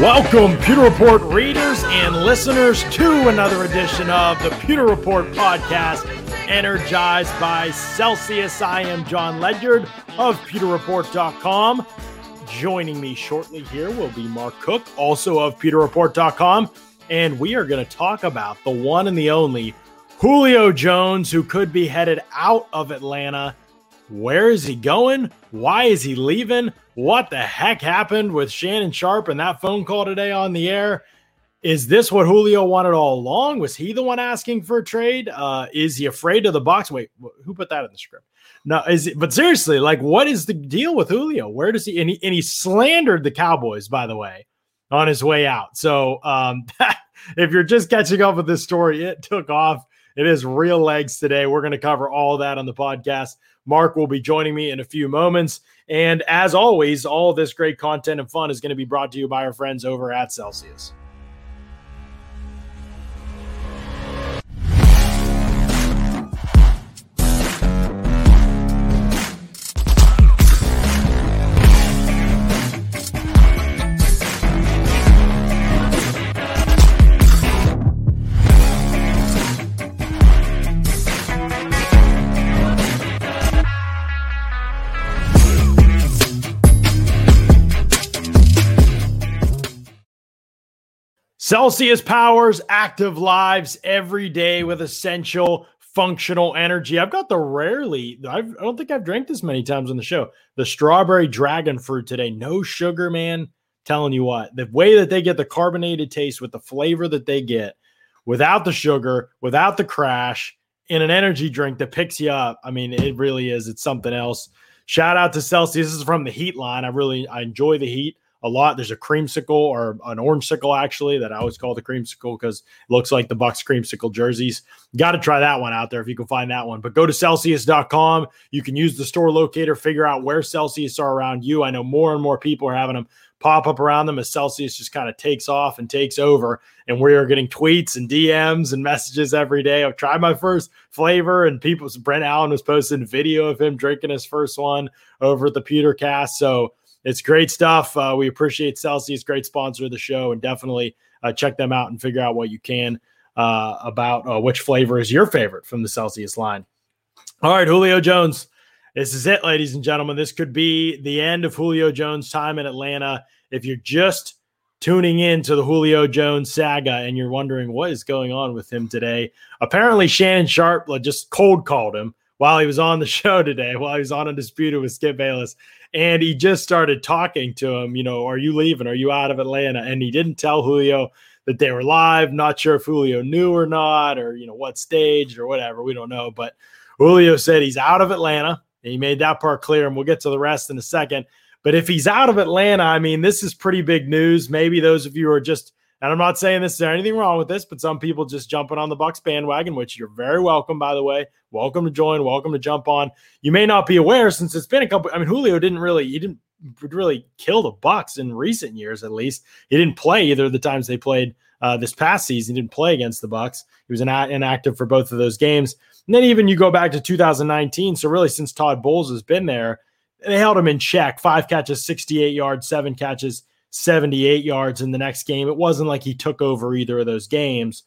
[0.00, 6.06] Welcome, Pewter Report readers and listeners, to another edition of the Pewter Report podcast,
[6.48, 8.62] energized by Celsius.
[8.62, 11.84] I am John Ledyard of PewterReport.com.
[12.48, 16.70] Joining me shortly here will be Mark Cook, also of PewterReport.com,
[17.10, 19.74] and we are going to talk about the one and the only
[20.20, 23.56] Julio Jones, who could be headed out of Atlanta.
[24.08, 25.30] Where is he going?
[25.50, 26.72] Why is he leaving?
[26.94, 31.04] What the heck happened with Shannon Sharpe and that phone call today on the air?
[31.62, 33.58] Is this what Julio wanted all along?
[33.58, 35.28] Was he the one asking for a trade?
[35.28, 36.90] Uh, is he afraid of the box?
[36.90, 37.10] Wait,
[37.44, 38.24] who put that in the script?
[38.64, 41.48] No, is it, but seriously, like, what is the deal with Julio?
[41.48, 44.46] Where does he and he and he slandered the Cowboys, by the way,
[44.90, 45.76] on his way out.
[45.76, 46.66] So um,
[47.36, 49.84] if you're just catching up with this story, it took off.
[50.16, 51.46] It is real legs today.
[51.46, 53.36] We're going to cover all that on the podcast.
[53.68, 55.60] Mark will be joining me in a few moments.
[55.90, 59.18] And as always, all this great content and fun is going to be brought to
[59.18, 60.94] you by our friends over at Celsius.
[91.48, 96.98] Celsius powers active lives every day with essential functional energy.
[96.98, 100.02] I've got the rarely, I've, I don't think I've drank this many times on the
[100.02, 100.30] show.
[100.56, 103.48] The strawberry dragon fruit today, no sugar, man.
[103.86, 107.24] Telling you what, the way that they get the carbonated taste with the flavor that
[107.24, 107.76] they get
[108.26, 110.54] without the sugar, without the crash
[110.90, 112.60] in an energy drink that picks you up.
[112.62, 113.68] I mean, it really is.
[113.68, 114.50] It's something else.
[114.84, 115.86] Shout out to Celsius.
[115.86, 116.84] This is from the Heat line.
[116.84, 118.76] I really I enjoy the Heat a lot.
[118.76, 122.60] There's a creamsicle or an orange sickle actually that I always call the creamsicle because
[122.60, 124.62] it looks like the Bucs creamsicle jerseys.
[124.96, 126.80] Got to try that one out there if you can find that one.
[126.80, 128.26] But go to Celsius.com.
[128.50, 131.62] You can use the store locator, figure out where Celsius are around you.
[131.62, 133.08] I know more and more people are having them
[133.40, 136.60] pop up around them as Celsius just kind of takes off and takes over.
[136.86, 139.84] And we are getting tweets and DMs and messages every day.
[139.84, 144.10] I've tried my first flavor, and people, Brent Allen was posting video of him drinking
[144.10, 144.90] his first one
[145.20, 146.30] over at the Pewtercast.
[146.30, 147.96] So it's great stuff.
[147.96, 151.90] Uh, we appreciate Celsius, great sponsor of the show, and definitely uh, check them out
[151.90, 153.00] and figure out what you can
[153.36, 156.66] uh, about uh, which flavor is your favorite from the Celsius line.
[157.42, 158.48] All right, Julio Jones.
[158.94, 160.16] This is it, ladies and gentlemen.
[160.16, 163.24] This could be the end of Julio Jones' time in Atlanta.
[163.50, 164.34] If you're just
[164.80, 168.72] tuning in to the Julio Jones saga and you're wondering what is going on with
[168.72, 169.30] him today,
[169.60, 173.94] apparently Shannon Sharpe just cold called him while he was on the show today, while
[173.94, 175.54] he was on Undisputed with Skip Bayless.
[175.94, 178.86] And he just started talking to him, you know, are you leaving?
[178.86, 179.80] Are you out of Atlanta?
[179.80, 181.10] And he didn't tell Julio
[181.46, 182.32] that they were live.
[182.32, 185.82] Not sure if Julio knew or not, or, you know, what stage or whatever.
[185.82, 186.30] We don't know.
[186.30, 186.54] But
[186.98, 188.62] Julio said he's out of Atlanta.
[188.84, 189.86] And he made that part clear.
[189.86, 191.26] And we'll get to the rest in a second.
[191.64, 194.48] But if he's out of Atlanta, I mean, this is pretty big news.
[194.48, 197.38] Maybe those of you who are just and I'm not saying this is anything wrong
[197.38, 200.78] with this, but some people just jumping on the Bucs bandwagon, which you're very welcome,
[200.78, 201.26] by the way.
[201.50, 202.22] Welcome to join.
[202.24, 203.10] Welcome to jump on.
[203.42, 205.10] You may not be aware since it's been a couple.
[205.12, 206.38] I mean, Julio didn't really, he didn't
[206.82, 209.44] really kill the Bucs in recent years, at least.
[209.68, 212.54] He didn't play either of the times they played uh, this past season.
[212.54, 213.64] He didn't play against the Bucs.
[213.86, 215.74] He was inactive for both of those games.
[216.06, 217.96] And then even you go back to 2019.
[217.96, 219.80] So really, since Todd Bowles has been there,
[220.24, 221.20] they held him in check.
[221.20, 225.48] Five catches, 68 yards, seven catches, 78 yards in the next game.
[225.48, 227.84] It wasn't like he took over either of those games.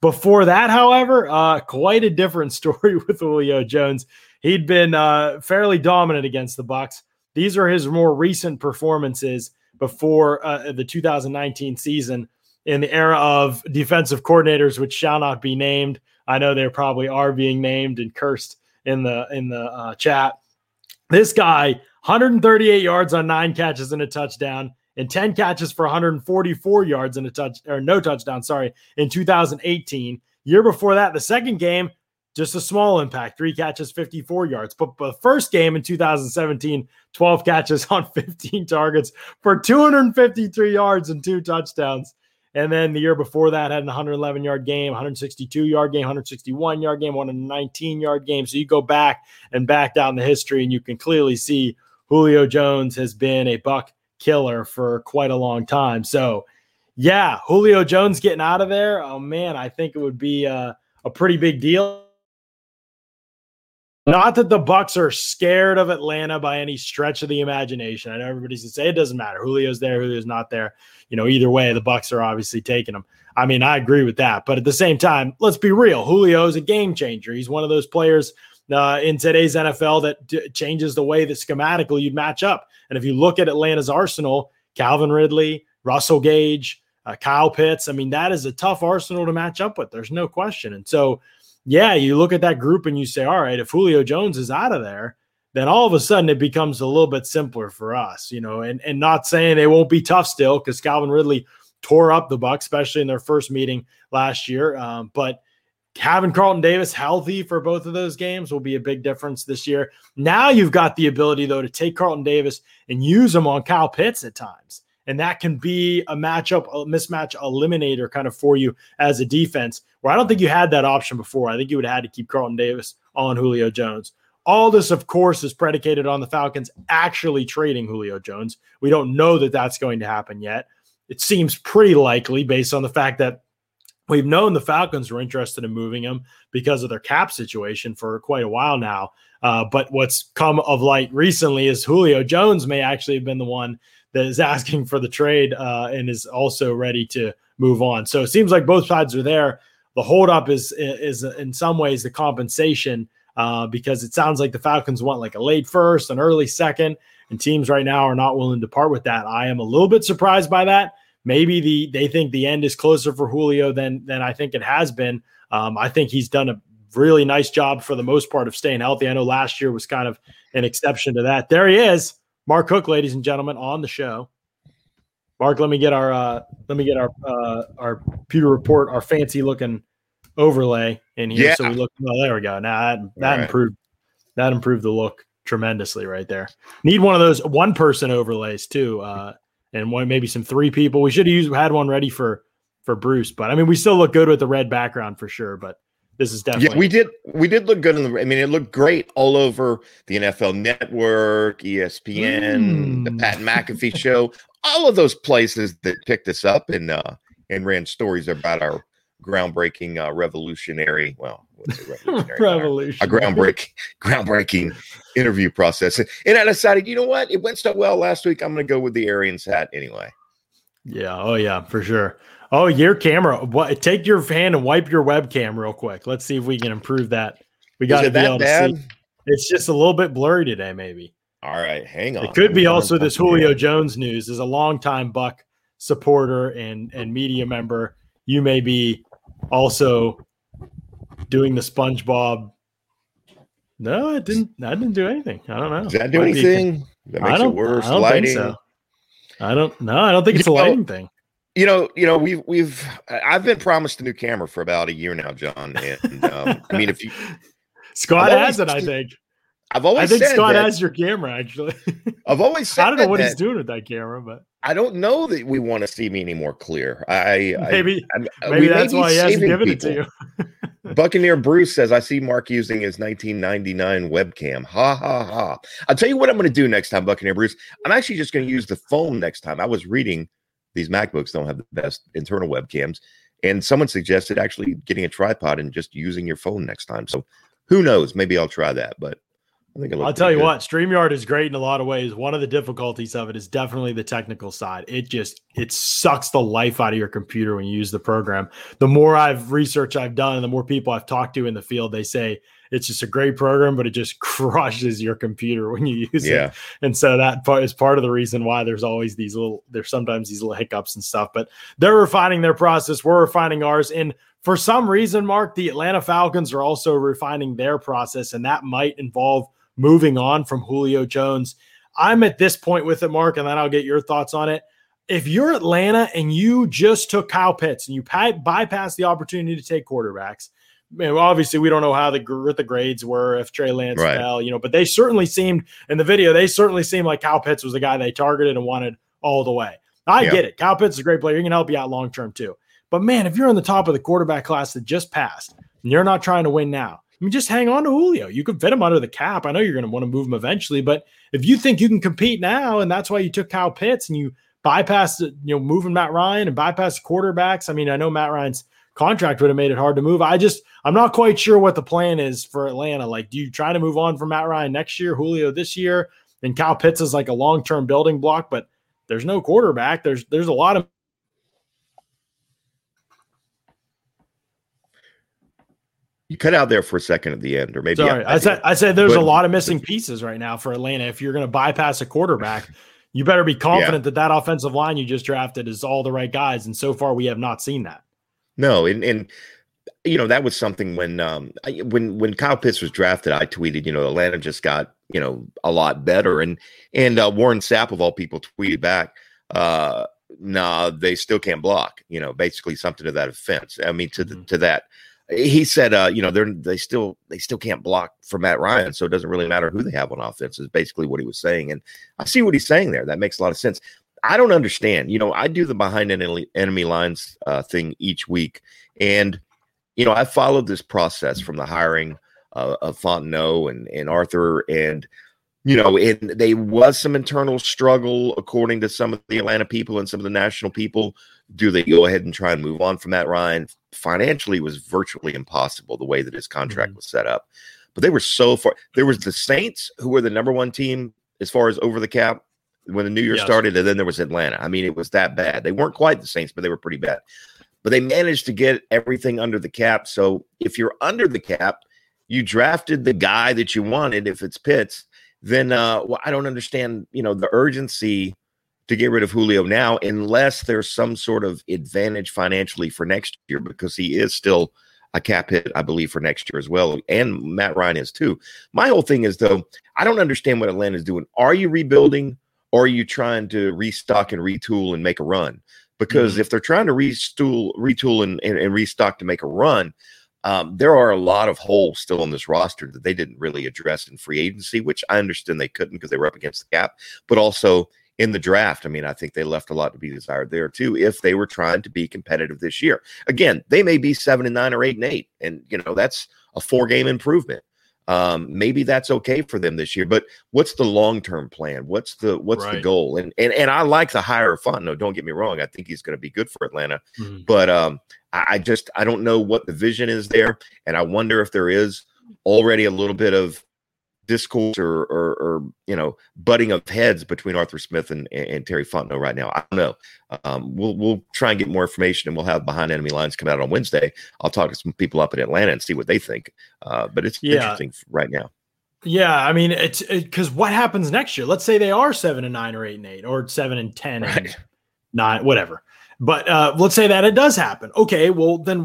[0.00, 4.06] Before that, however, uh, quite a different story with Julio Jones.
[4.40, 7.02] He'd been uh, fairly dominant against the Bucs.
[7.34, 12.28] These are his more recent performances before uh, the 2019 season
[12.66, 16.00] in the era of defensive coordinators, which shall not be named.
[16.26, 20.38] I know they probably are being named and cursed in the in the uh, chat.
[21.10, 21.72] This guy,
[22.04, 27.26] 138 yards on nine catches and a touchdown and 10 catches for 144 yards and
[27.26, 30.20] a touch or no touchdown, sorry, in 2018.
[30.44, 31.90] Year before that, the second game,
[32.34, 34.74] just a small impact, three catches, 54 yards.
[34.74, 39.12] But, the first game in 2017, 12 catches on 15 targets
[39.42, 42.14] for 253 yards and two touchdowns.
[42.54, 46.82] And then the year before that had an 111 yard game, 162 yard game, 161
[46.82, 48.46] yard game, 119 yard game.
[48.46, 51.76] So you go back and back down the history, and you can clearly see
[52.08, 53.92] Julio Jones has been a buck
[54.22, 56.04] killer for quite a long time.
[56.04, 56.46] So,
[56.96, 59.02] yeah, Julio Jones getting out of there.
[59.02, 62.04] Oh man, I think it would be a, a pretty big deal.
[64.06, 68.12] Not that the Bucs are scared of Atlanta by any stretch of the imagination.
[68.12, 69.38] I know everybody's gonna say it doesn't matter.
[69.44, 70.74] Julio's there, Julio's not there.
[71.08, 73.04] You know, either way, the Bucs are obviously taking him.
[73.36, 76.04] I mean, I agree with that, but at the same time, let's be real.
[76.04, 77.32] Julio is a game changer.
[77.32, 78.32] He's one of those players
[78.72, 82.68] uh, in today's NFL that d- changes the way that schematically you'd match up.
[82.88, 87.92] And if you look at Atlanta's arsenal, Calvin Ridley, Russell Gage, uh, Kyle Pitts, I
[87.92, 89.90] mean, that is a tough arsenal to match up with.
[89.90, 90.74] There's no question.
[90.74, 91.20] And so,
[91.64, 94.50] yeah, you look at that group and you say, all right, if Julio Jones is
[94.50, 95.16] out of there,
[95.54, 98.62] then all of a sudden it becomes a little bit simpler for us, you know,
[98.62, 101.46] and, and not saying they won't be tough still because Calvin Ridley
[101.82, 104.76] tore up the Bucs, especially in their first meeting last year.
[104.76, 105.42] Um, but
[105.98, 109.66] having Carlton Davis healthy for both of those games will be a big difference this
[109.66, 109.92] year.
[110.16, 113.88] Now you've got the ability though to take Carlton Davis and use him on Kyle
[113.88, 114.82] Pitts at times.
[115.06, 119.26] And that can be a matchup, a mismatch eliminator kind of for you as a
[119.26, 121.50] defense, where I don't think you had that option before.
[121.50, 124.12] I think you would have had to keep Carlton Davis on Julio Jones.
[124.46, 128.58] All this, of course, is predicated on the Falcons actually trading Julio Jones.
[128.80, 130.68] We don't know that that's going to happen yet.
[131.08, 133.41] It seems pretty likely based on the fact that
[134.12, 138.20] we've known the Falcons were interested in moving him because of their cap situation for
[138.20, 139.10] quite a while now.
[139.42, 143.44] Uh, but what's come of light recently is Julio Jones may actually have been the
[143.44, 143.80] one
[144.12, 148.04] that is asking for the trade uh, and is also ready to move on.
[148.04, 149.60] So it seems like both sides are there.
[149.96, 154.58] The holdup is is in some ways the compensation uh, because it sounds like the
[154.58, 156.96] Falcons want like a late first, an early second,
[157.30, 159.26] and teams right now are not willing to part with that.
[159.26, 160.94] I am a little bit surprised by that.
[161.24, 164.62] Maybe the they think the end is closer for Julio than than I think it
[164.62, 165.22] has been.
[165.50, 166.60] Um, I think he's done a
[166.94, 169.08] really nice job for the most part of staying healthy.
[169.08, 170.18] I know last year was kind of
[170.54, 171.48] an exception to that.
[171.48, 172.14] There he is.
[172.46, 174.28] Mark Cook, ladies and gentlemen, on the show.
[175.38, 179.00] Mark, let me get our uh, let me get our uh, our Pewter Report, our
[179.00, 179.82] fancy looking
[180.36, 181.48] overlay in here.
[181.48, 181.54] Yeah.
[181.54, 181.92] So we look.
[182.00, 182.58] Oh, there we go.
[182.58, 183.76] Now that that improved
[184.36, 186.48] that improved the look tremendously right there.
[186.84, 189.34] Need one of those one person overlays too, uh,
[189.72, 191.02] and one maybe some three people.
[191.02, 192.44] We should have used had one ready for
[192.84, 195.56] for Bruce, but I mean we still look good with the red background for sure.
[195.56, 195.80] But
[196.18, 198.48] this is definitely yeah, we did we did look good in the I mean it
[198.48, 203.04] looked great all over the NFL network, ESPN, mm.
[203.04, 204.32] the Pat McAfee show,
[204.64, 207.16] all of those places that picked us up and uh
[207.50, 208.84] and ran stories about our
[209.22, 211.46] groundbreaking uh revolutionary well
[211.88, 212.98] revolutionary, revolutionary.
[213.00, 213.68] a groundbreaking
[214.02, 214.74] groundbreaking
[215.16, 218.52] interview process and i decided you know what it went so well last week i'm
[218.52, 220.10] gonna go with the arians hat anyway
[220.84, 222.18] yeah oh yeah for sure
[222.54, 223.42] Oh, your camera.
[223.46, 223.80] What?
[223.80, 226.06] Take your hand and wipe your webcam real quick.
[226.06, 227.42] Let's see if we can improve that.
[227.80, 228.72] We got to be able bad?
[228.72, 228.82] to see.
[229.24, 231.14] It's just a little bit blurry today, maybe.
[231.42, 232.26] All right, hang on.
[232.26, 234.28] It could be also this Julio Jones news.
[234.28, 235.42] Is a longtime Buck
[235.78, 237.96] supporter and and media member,
[238.26, 239.04] you may be
[239.50, 240.24] also
[241.28, 242.52] doing the SpongeBob.
[243.78, 244.50] No, I didn't.
[244.62, 245.40] I didn't do anything.
[245.48, 245.82] I don't know.
[245.84, 246.78] Does that do Might anything?
[246.78, 247.84] Be, that makes I don't, it worse.
[247.84, 248.24] I don't lighting.
[248.24, 248.56] Think so.
[249.40, 249.80] I don't.
[249.80, 251.08] No, I don't think it's you a lighting know, thing.
[251.54, 254.92] You know, you know, we've we've I've been promised a new camera for about a
[254.92, 255.74] year now, John.
[255.76, 257.10] And um, I mean, if you
[257.94, 259.10] Scott has it, I think.
[259.72, 261.74] I've always I think Scott that, has your camera actually.
[262.26, 265.26] I've always I don't know what he's doing with that camera, but I don't know
[265.26, 267.04] that we want to see me any more clear.
[267.08, 269.90] I maybe I, maybe uh, that's why he hasn't given people.
[269.90, 270.06] it to
[270.38, 270.48] you.
[270.94, 274.64] Buccaneer Bruce says, I see Mark using his 1999 webcam.
[274.64, 275.58] Ha ha ha.
[275.88, 277.56] I'll tell you what I'm going to do next time, Buccaneer Bruce.
[277.86, 279.60] I'm actually just going to use the phone next time.
[279.60, 280.28] I was reading
[280.74, 282.98] these MacBooks don't have the best internal webcams.
[283.42, 287.06] And someone suggested actually getting a tripod and just using your phone next time.
[287.08, 287.24] So
[287.66, 288.14] who knows?
[288.14, 288.96] Maybe I'll try that.
[288.98, 289.18] But
[289.74, 290.44] I think I'll tell you good.
[290.44, 292.14] what, StreamYard is great in a lot of ways.
[292.14, 294.84] One of the difficulties of it is definitely the technical side.
[294.86, 298.50] It just it sucks the life out of your computer when you use the program.
[298.80, 301.62] The more I've research I've done and the more people I've talked to in the
[301.62, 305.86] field, they say it's just a great program, but it just crushes your computer when
[305.86, 306.46] you use yeah.
[306.46, 306.52] it.
[306.82, 309.88] And so that part is part of the reason why there's always these little, there's
[309.88, 311.48] sometimes these little hiccups and stuff, but
[311.78, 313.02] they're refining their process.
[313.02, 313.90] We're refining ours.
[313.90, 318.64] And for some reason, Mark, the Atlanta Falcons are also refining their process, and that
[318.64, 319.46] might involve
[319.82, 321.56] moving on from Julio Jones.
[321.98, 324.62] I'm at this point with it, Mark, and then I'll get your thoughts on it.
[325.08, 329.62] If you're Atlanta and you just took Kyle Pitts and you bypass the opportunity to
[329.62, 330.48] take quarterbacks,
[331.00, 334.16] obviously we don't know how the what the grades were if Trey Lance right.
[334.16, 337.40] fell, you know, but they certainly seemed in the video, they certainly seemed like Kyle
[337.40, 339.76] Pitts was the guy they targeted and wanted all the way.
[340.06, 340.30] I yeah.
[340.30, 340.56] get it.
[340.56, 341.36] Kyle Pitts is a great player.
[341.36, 342.56] He can help you out long term too.
[342.90, 345.92] But man, if you're on the top of the quarterback class that just passed and
[345.92, 348.26] you're not trying to win now, I mean, just hang on to Julio.
[348.26, 349.46] You could fit him under the cap.
[349.46, 351.88] I know you're going to want to move him eventually, but if you think you
[351.88, 355.60] can compete now, and that's why you took Kyle Pitts and you bypassed, you know,
[355.60, 357.70] moving Matt Ryan and bypass quarterbacks.
[357.70, 358.64] I mean, I know Matt Ryan's
[358.94, 360.20] contract would have made it hard to move.
[360.20, 363.06] I just I'm not quite sure what the plan is for Atlanta.
[363.06, 366.08] Like, do you try to move on from Matt Ryan next year, Julio this year,
[366.42, 368.68] and Kyle Pitts is like a long term building block, but
[369.06, 370.02] there's no quarterback.
[370.02, 370.88] There's there's a lot of
[376.32, 378.38] You cut out there for a second at the end, or maybe Sorry, I, I
[378.38, 381.04] said I said there's but, a lot of missing pieces right now for Atlanta.
[381.04, 382.70] If you're going to bypass a quarterback,
[383.12, 384.04] you better be confident yeah.
[384.04, 386.64] that that offensive line you just drafted is all the right guys.
[386.64, 388.02] And so far, we have not seen that.
[388.56, 389.30] No, and and
[390.04, 391.52] you know that was something when um
[391.84, 395.46] when when Kyle Pitts was drafted, I tweeted, you know, Atlanta just got you know
[395.62, 396.58] a lot better, and
[396.94, 399.14] and uh, Warren Sapp of all people tweeted back,
[399.50, 400.06] uh,
[400.40, 402.00] nah, they still can't block.
[402.08, 403.78] You know, basically something to that offense.
[403.84, 404.44] I mean, to the, mm-hmm.
[404.44, 404.84] to that
[405.36, 408.92] he said, uh, you know, they're they still they still can't block for Matt Ryan,
[408.92, 410.58] so it doesn't really matter who they have on offense.
[410.58, 411.82] Is basically what he was saying, and
[412.18, 413.06] I see what he's saying there.
[413.06, 413.80] That makes a lot of sense.
[414.24, 415.10] I don't understand.
[415.10, 418.62] You know, I do the behind enemy, lines uh, thing each week,
[419.00, 419.40] and
[419.96, 422.16] you know, I followed this process from the hiring
[422.54, 425.06] uh, of Fontenot and and Arthur, and
[425.64, 429.98] you know, and there was some internal struggle according to some of the Atlanta people
[429.98, 431.14] and some of the national people
[431.56, 433.66] do they go ahead and try and move on from that Ryan?
[433.92, 436.96] Financially, was virtually impossible the way that his contract mm-hmm.
[436.96, 437.48] was set up.
[437.94, 438.74] But they were so far.
[438.94, 442.08] There was the Saints, who were the number one team as far as over the
[442.08, 442.42] cap
[442.86, 443.44] when the new year yes.
[443.44, 444.60] started, and then there was Atlanta.
[444.60, 445.62] I mean, it was that bad.
[445.62, 447.18] They weren't quite the Saints, but they were pretty bad.
[447.82, 450.06] But they managed to get everything under the cap.
[450.06, 451.80] So if you're under the cap,
[452.28, 454.26] you drafted the guy that you wanted.
[454.26, 455.04] If it's Pitts,
[455.42, 457.06] then uh, well, I don't understand.
[457.12, 458.34] You know the urgency
[458.92, 463.38] to get rid of Julio now unless there's some sort of advantage financially for next
[463.48, 464.74] year because he is still
[465.14, 466.98] a cap hit, I believe, for next year as well.
[467.08, 468.38] And Matt Ryan is too.
[468.74, 471.24] My whole thing is though, I don't understand what Atlanta is doing.
[471.38, 472.36] Are you rebuilding
[472.70, 475.62] or are you trying to restock and retool and make a run?
[475.98, 476.42] Because mm-hmm.
[476.42, 479.94] if they're trying to retool, retool and, and, and restock to make a run,
[480.44, 483.64] um, there are a lot of holes still on this roster that they didn't really
[483.64, 486.76] address in free agency, which I understand they couldn't because they were up against the
[486.76, 487.88] cap, but also
[488.18, 488.86] in the draft.
[488.86, 491.34] I mean, I think they left a lot to be desired there too if they
[491.34, 493.02] were trying to be competitive this year.
[493.26, 496.28] Again, they may be seven and nine or eight and eight, and you know that's
[496.54, 497.62] a four game improvement.
[498.08, 501.86] Um, maybe that's okay for them this year, but what's the long term plan?
[501.86, 502.74] What's the what's right.
[502.74, 503.16] the goal?
[503.16, 504.98] And and and I like the hire of Fontenot.
[504.98, 505.60] Don't get me wrong.
[505.60, 507.42] I think he's going to be good for Atlanta, mm-hmm.
[507.46, 508.00] but um,
[508.32, 511.52] I, I just I don't know what the vision is there, and I wonder if
[511.52, 512.04] there is
[512.44, 513.64] already a little bit of
[514.26, 518.84] discourse or, or, or, you know butting of heads between Arthur Smith and, and Terry
[518.84, 519.50] Fontenot right now.
[519.50, 519.94] I don't know.
[520.44, 523.48] Um, we'll we'll try and get more information, and we'll have behind enemy lines come
[523.48, 524.12] out on Wednesday.
[524.40, 526.52] I'll talk to some people up in Atlanta and see what they think.
[526.82, 527.54] Uh, but it's yeah.
[527.54, 528.50] interesting right now.
[529.04, 531.46] Yeah, I mean it's because it, what happens next year?
[531.46, 534.22] Let's say they are seven and nine or eight and eight or seven and ten
[534.22, 534.36] right.
[534.36, 534.56] and
[535.12, 535.82] nine, whatever.
[536.20, 537.90] But uh, let's say that it does happen.
[537.96, 538.82] Okay, well then,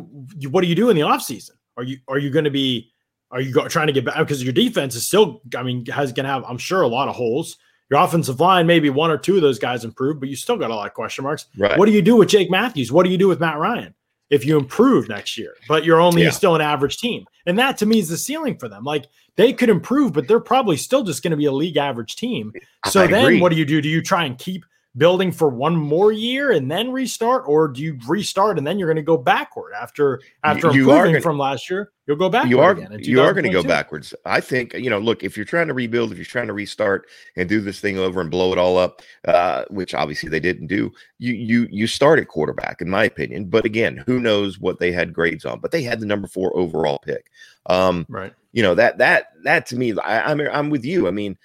[0.50, 1.51] what do you do in the offseason?
[1.77, 2.91] Are you are you going to be
[3.32, 6.12] are you go, trying to get back because your defense is still, I mean, has
[6.12, 7.58] going to have, I'm sure, a lot of holes.
[7.90, 10.72] Your offensive line, maybe one or two of those guys improve, but you still got
[10.72, 11.46] a lot of question marks.
[11.58, 11.78] Right.
[11.78, 12.92] What do you do with Jake Matthews?
[12.92, 13.94] What do you do with Matt Ryan
[14.30, 16.32] if you improve next year, but you're only yeah.
[16.32, 17.26] still an average team?
[17.46, 18.84] And that to me is the ceiling for them.
[18.84, 19.06] Like
[19.38, 22.52] they could improve, but they're probably still just going to be a league average team.
[22.88, 23.42] So I then agree.
[23.42, 23.82] what do you do?
[23.82, 24.66] Do you try and keep
[24.98, 28.88] building for one more year and then restart, or do you restart and then you're
[28.88, 31.92] going to go backward after after you improving gonna, from last year?
[32.08, 32.48] You'll go back.
[32.48, 34.13] You are you are going to go backwards.
[34.25, 35.00] I think you know.
[35.00, 37.98] Look, if you're trying to rebuild, if you're trying to restart and do this thing
[37.98, 41.86] over and blow it all up, uh, which obviously they didn't do, you you you
[41.86, 43.46] start at quarterback, in my opinion.
[43.46, 45.60] But again, who knows what they had grades on?
[45.60, 47.30] But they had the number four overall pick.
[47.68, 48.34] Um, right.
[48.54, 51.08] You know that that that to me, I, I'm I'm with you.
[51.08, 51.38] I mean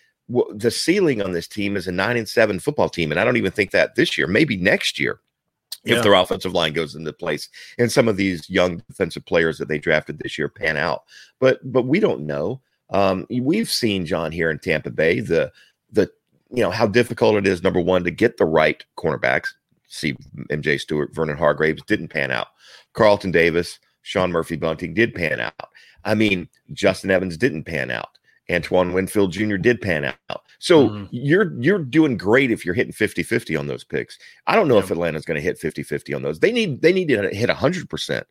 [0.54, 3.36] the ceiling on this team is a nine and seven football team, and I don't
[3.36, 4.26] even think that this year.
[4.26, 5.20] Maybe next year,
[5.84, 6.02] if yeah.
[6.02, 7.48] their offensive line goes into place
[7.78, 11.02] and some of these young defensive players that they drafted this year pan out.
[11.40, 12.60] But but we don't know.
[12.90, 15.50] Um, we've seen John here in Tampa Bay the
[15.90, 16.10] the
[16.50, 17.62] you know how difficult it is.
[17.62, 19.48] Number one to get the right cornerbacks.
[19.88, 20.14] See
[20.50, 22.48] MJ Stewart, Vernon Hargreaves didn't pan out.
[22.94, 25.68] Carlton Davis, Sean Murphy Bunting did pan out.
[26.04, 28.18] I mean, Justin Evans didn't pan out.
[28.52, 29.56] Antoine Winfield Jr.
[29.56, 30.42] did pan out.
[30.58, 31.04] So mm-hmm.
[31.10, 34.18] you're you're doing great if you're hitting 50-50 on those picks.
[34.46, 34.84] I don't know yeah.
[34.84, 36.40] if Atlanta's going to hit 50-50 on those.
[36.40, 38.22] They need they need to hit 100%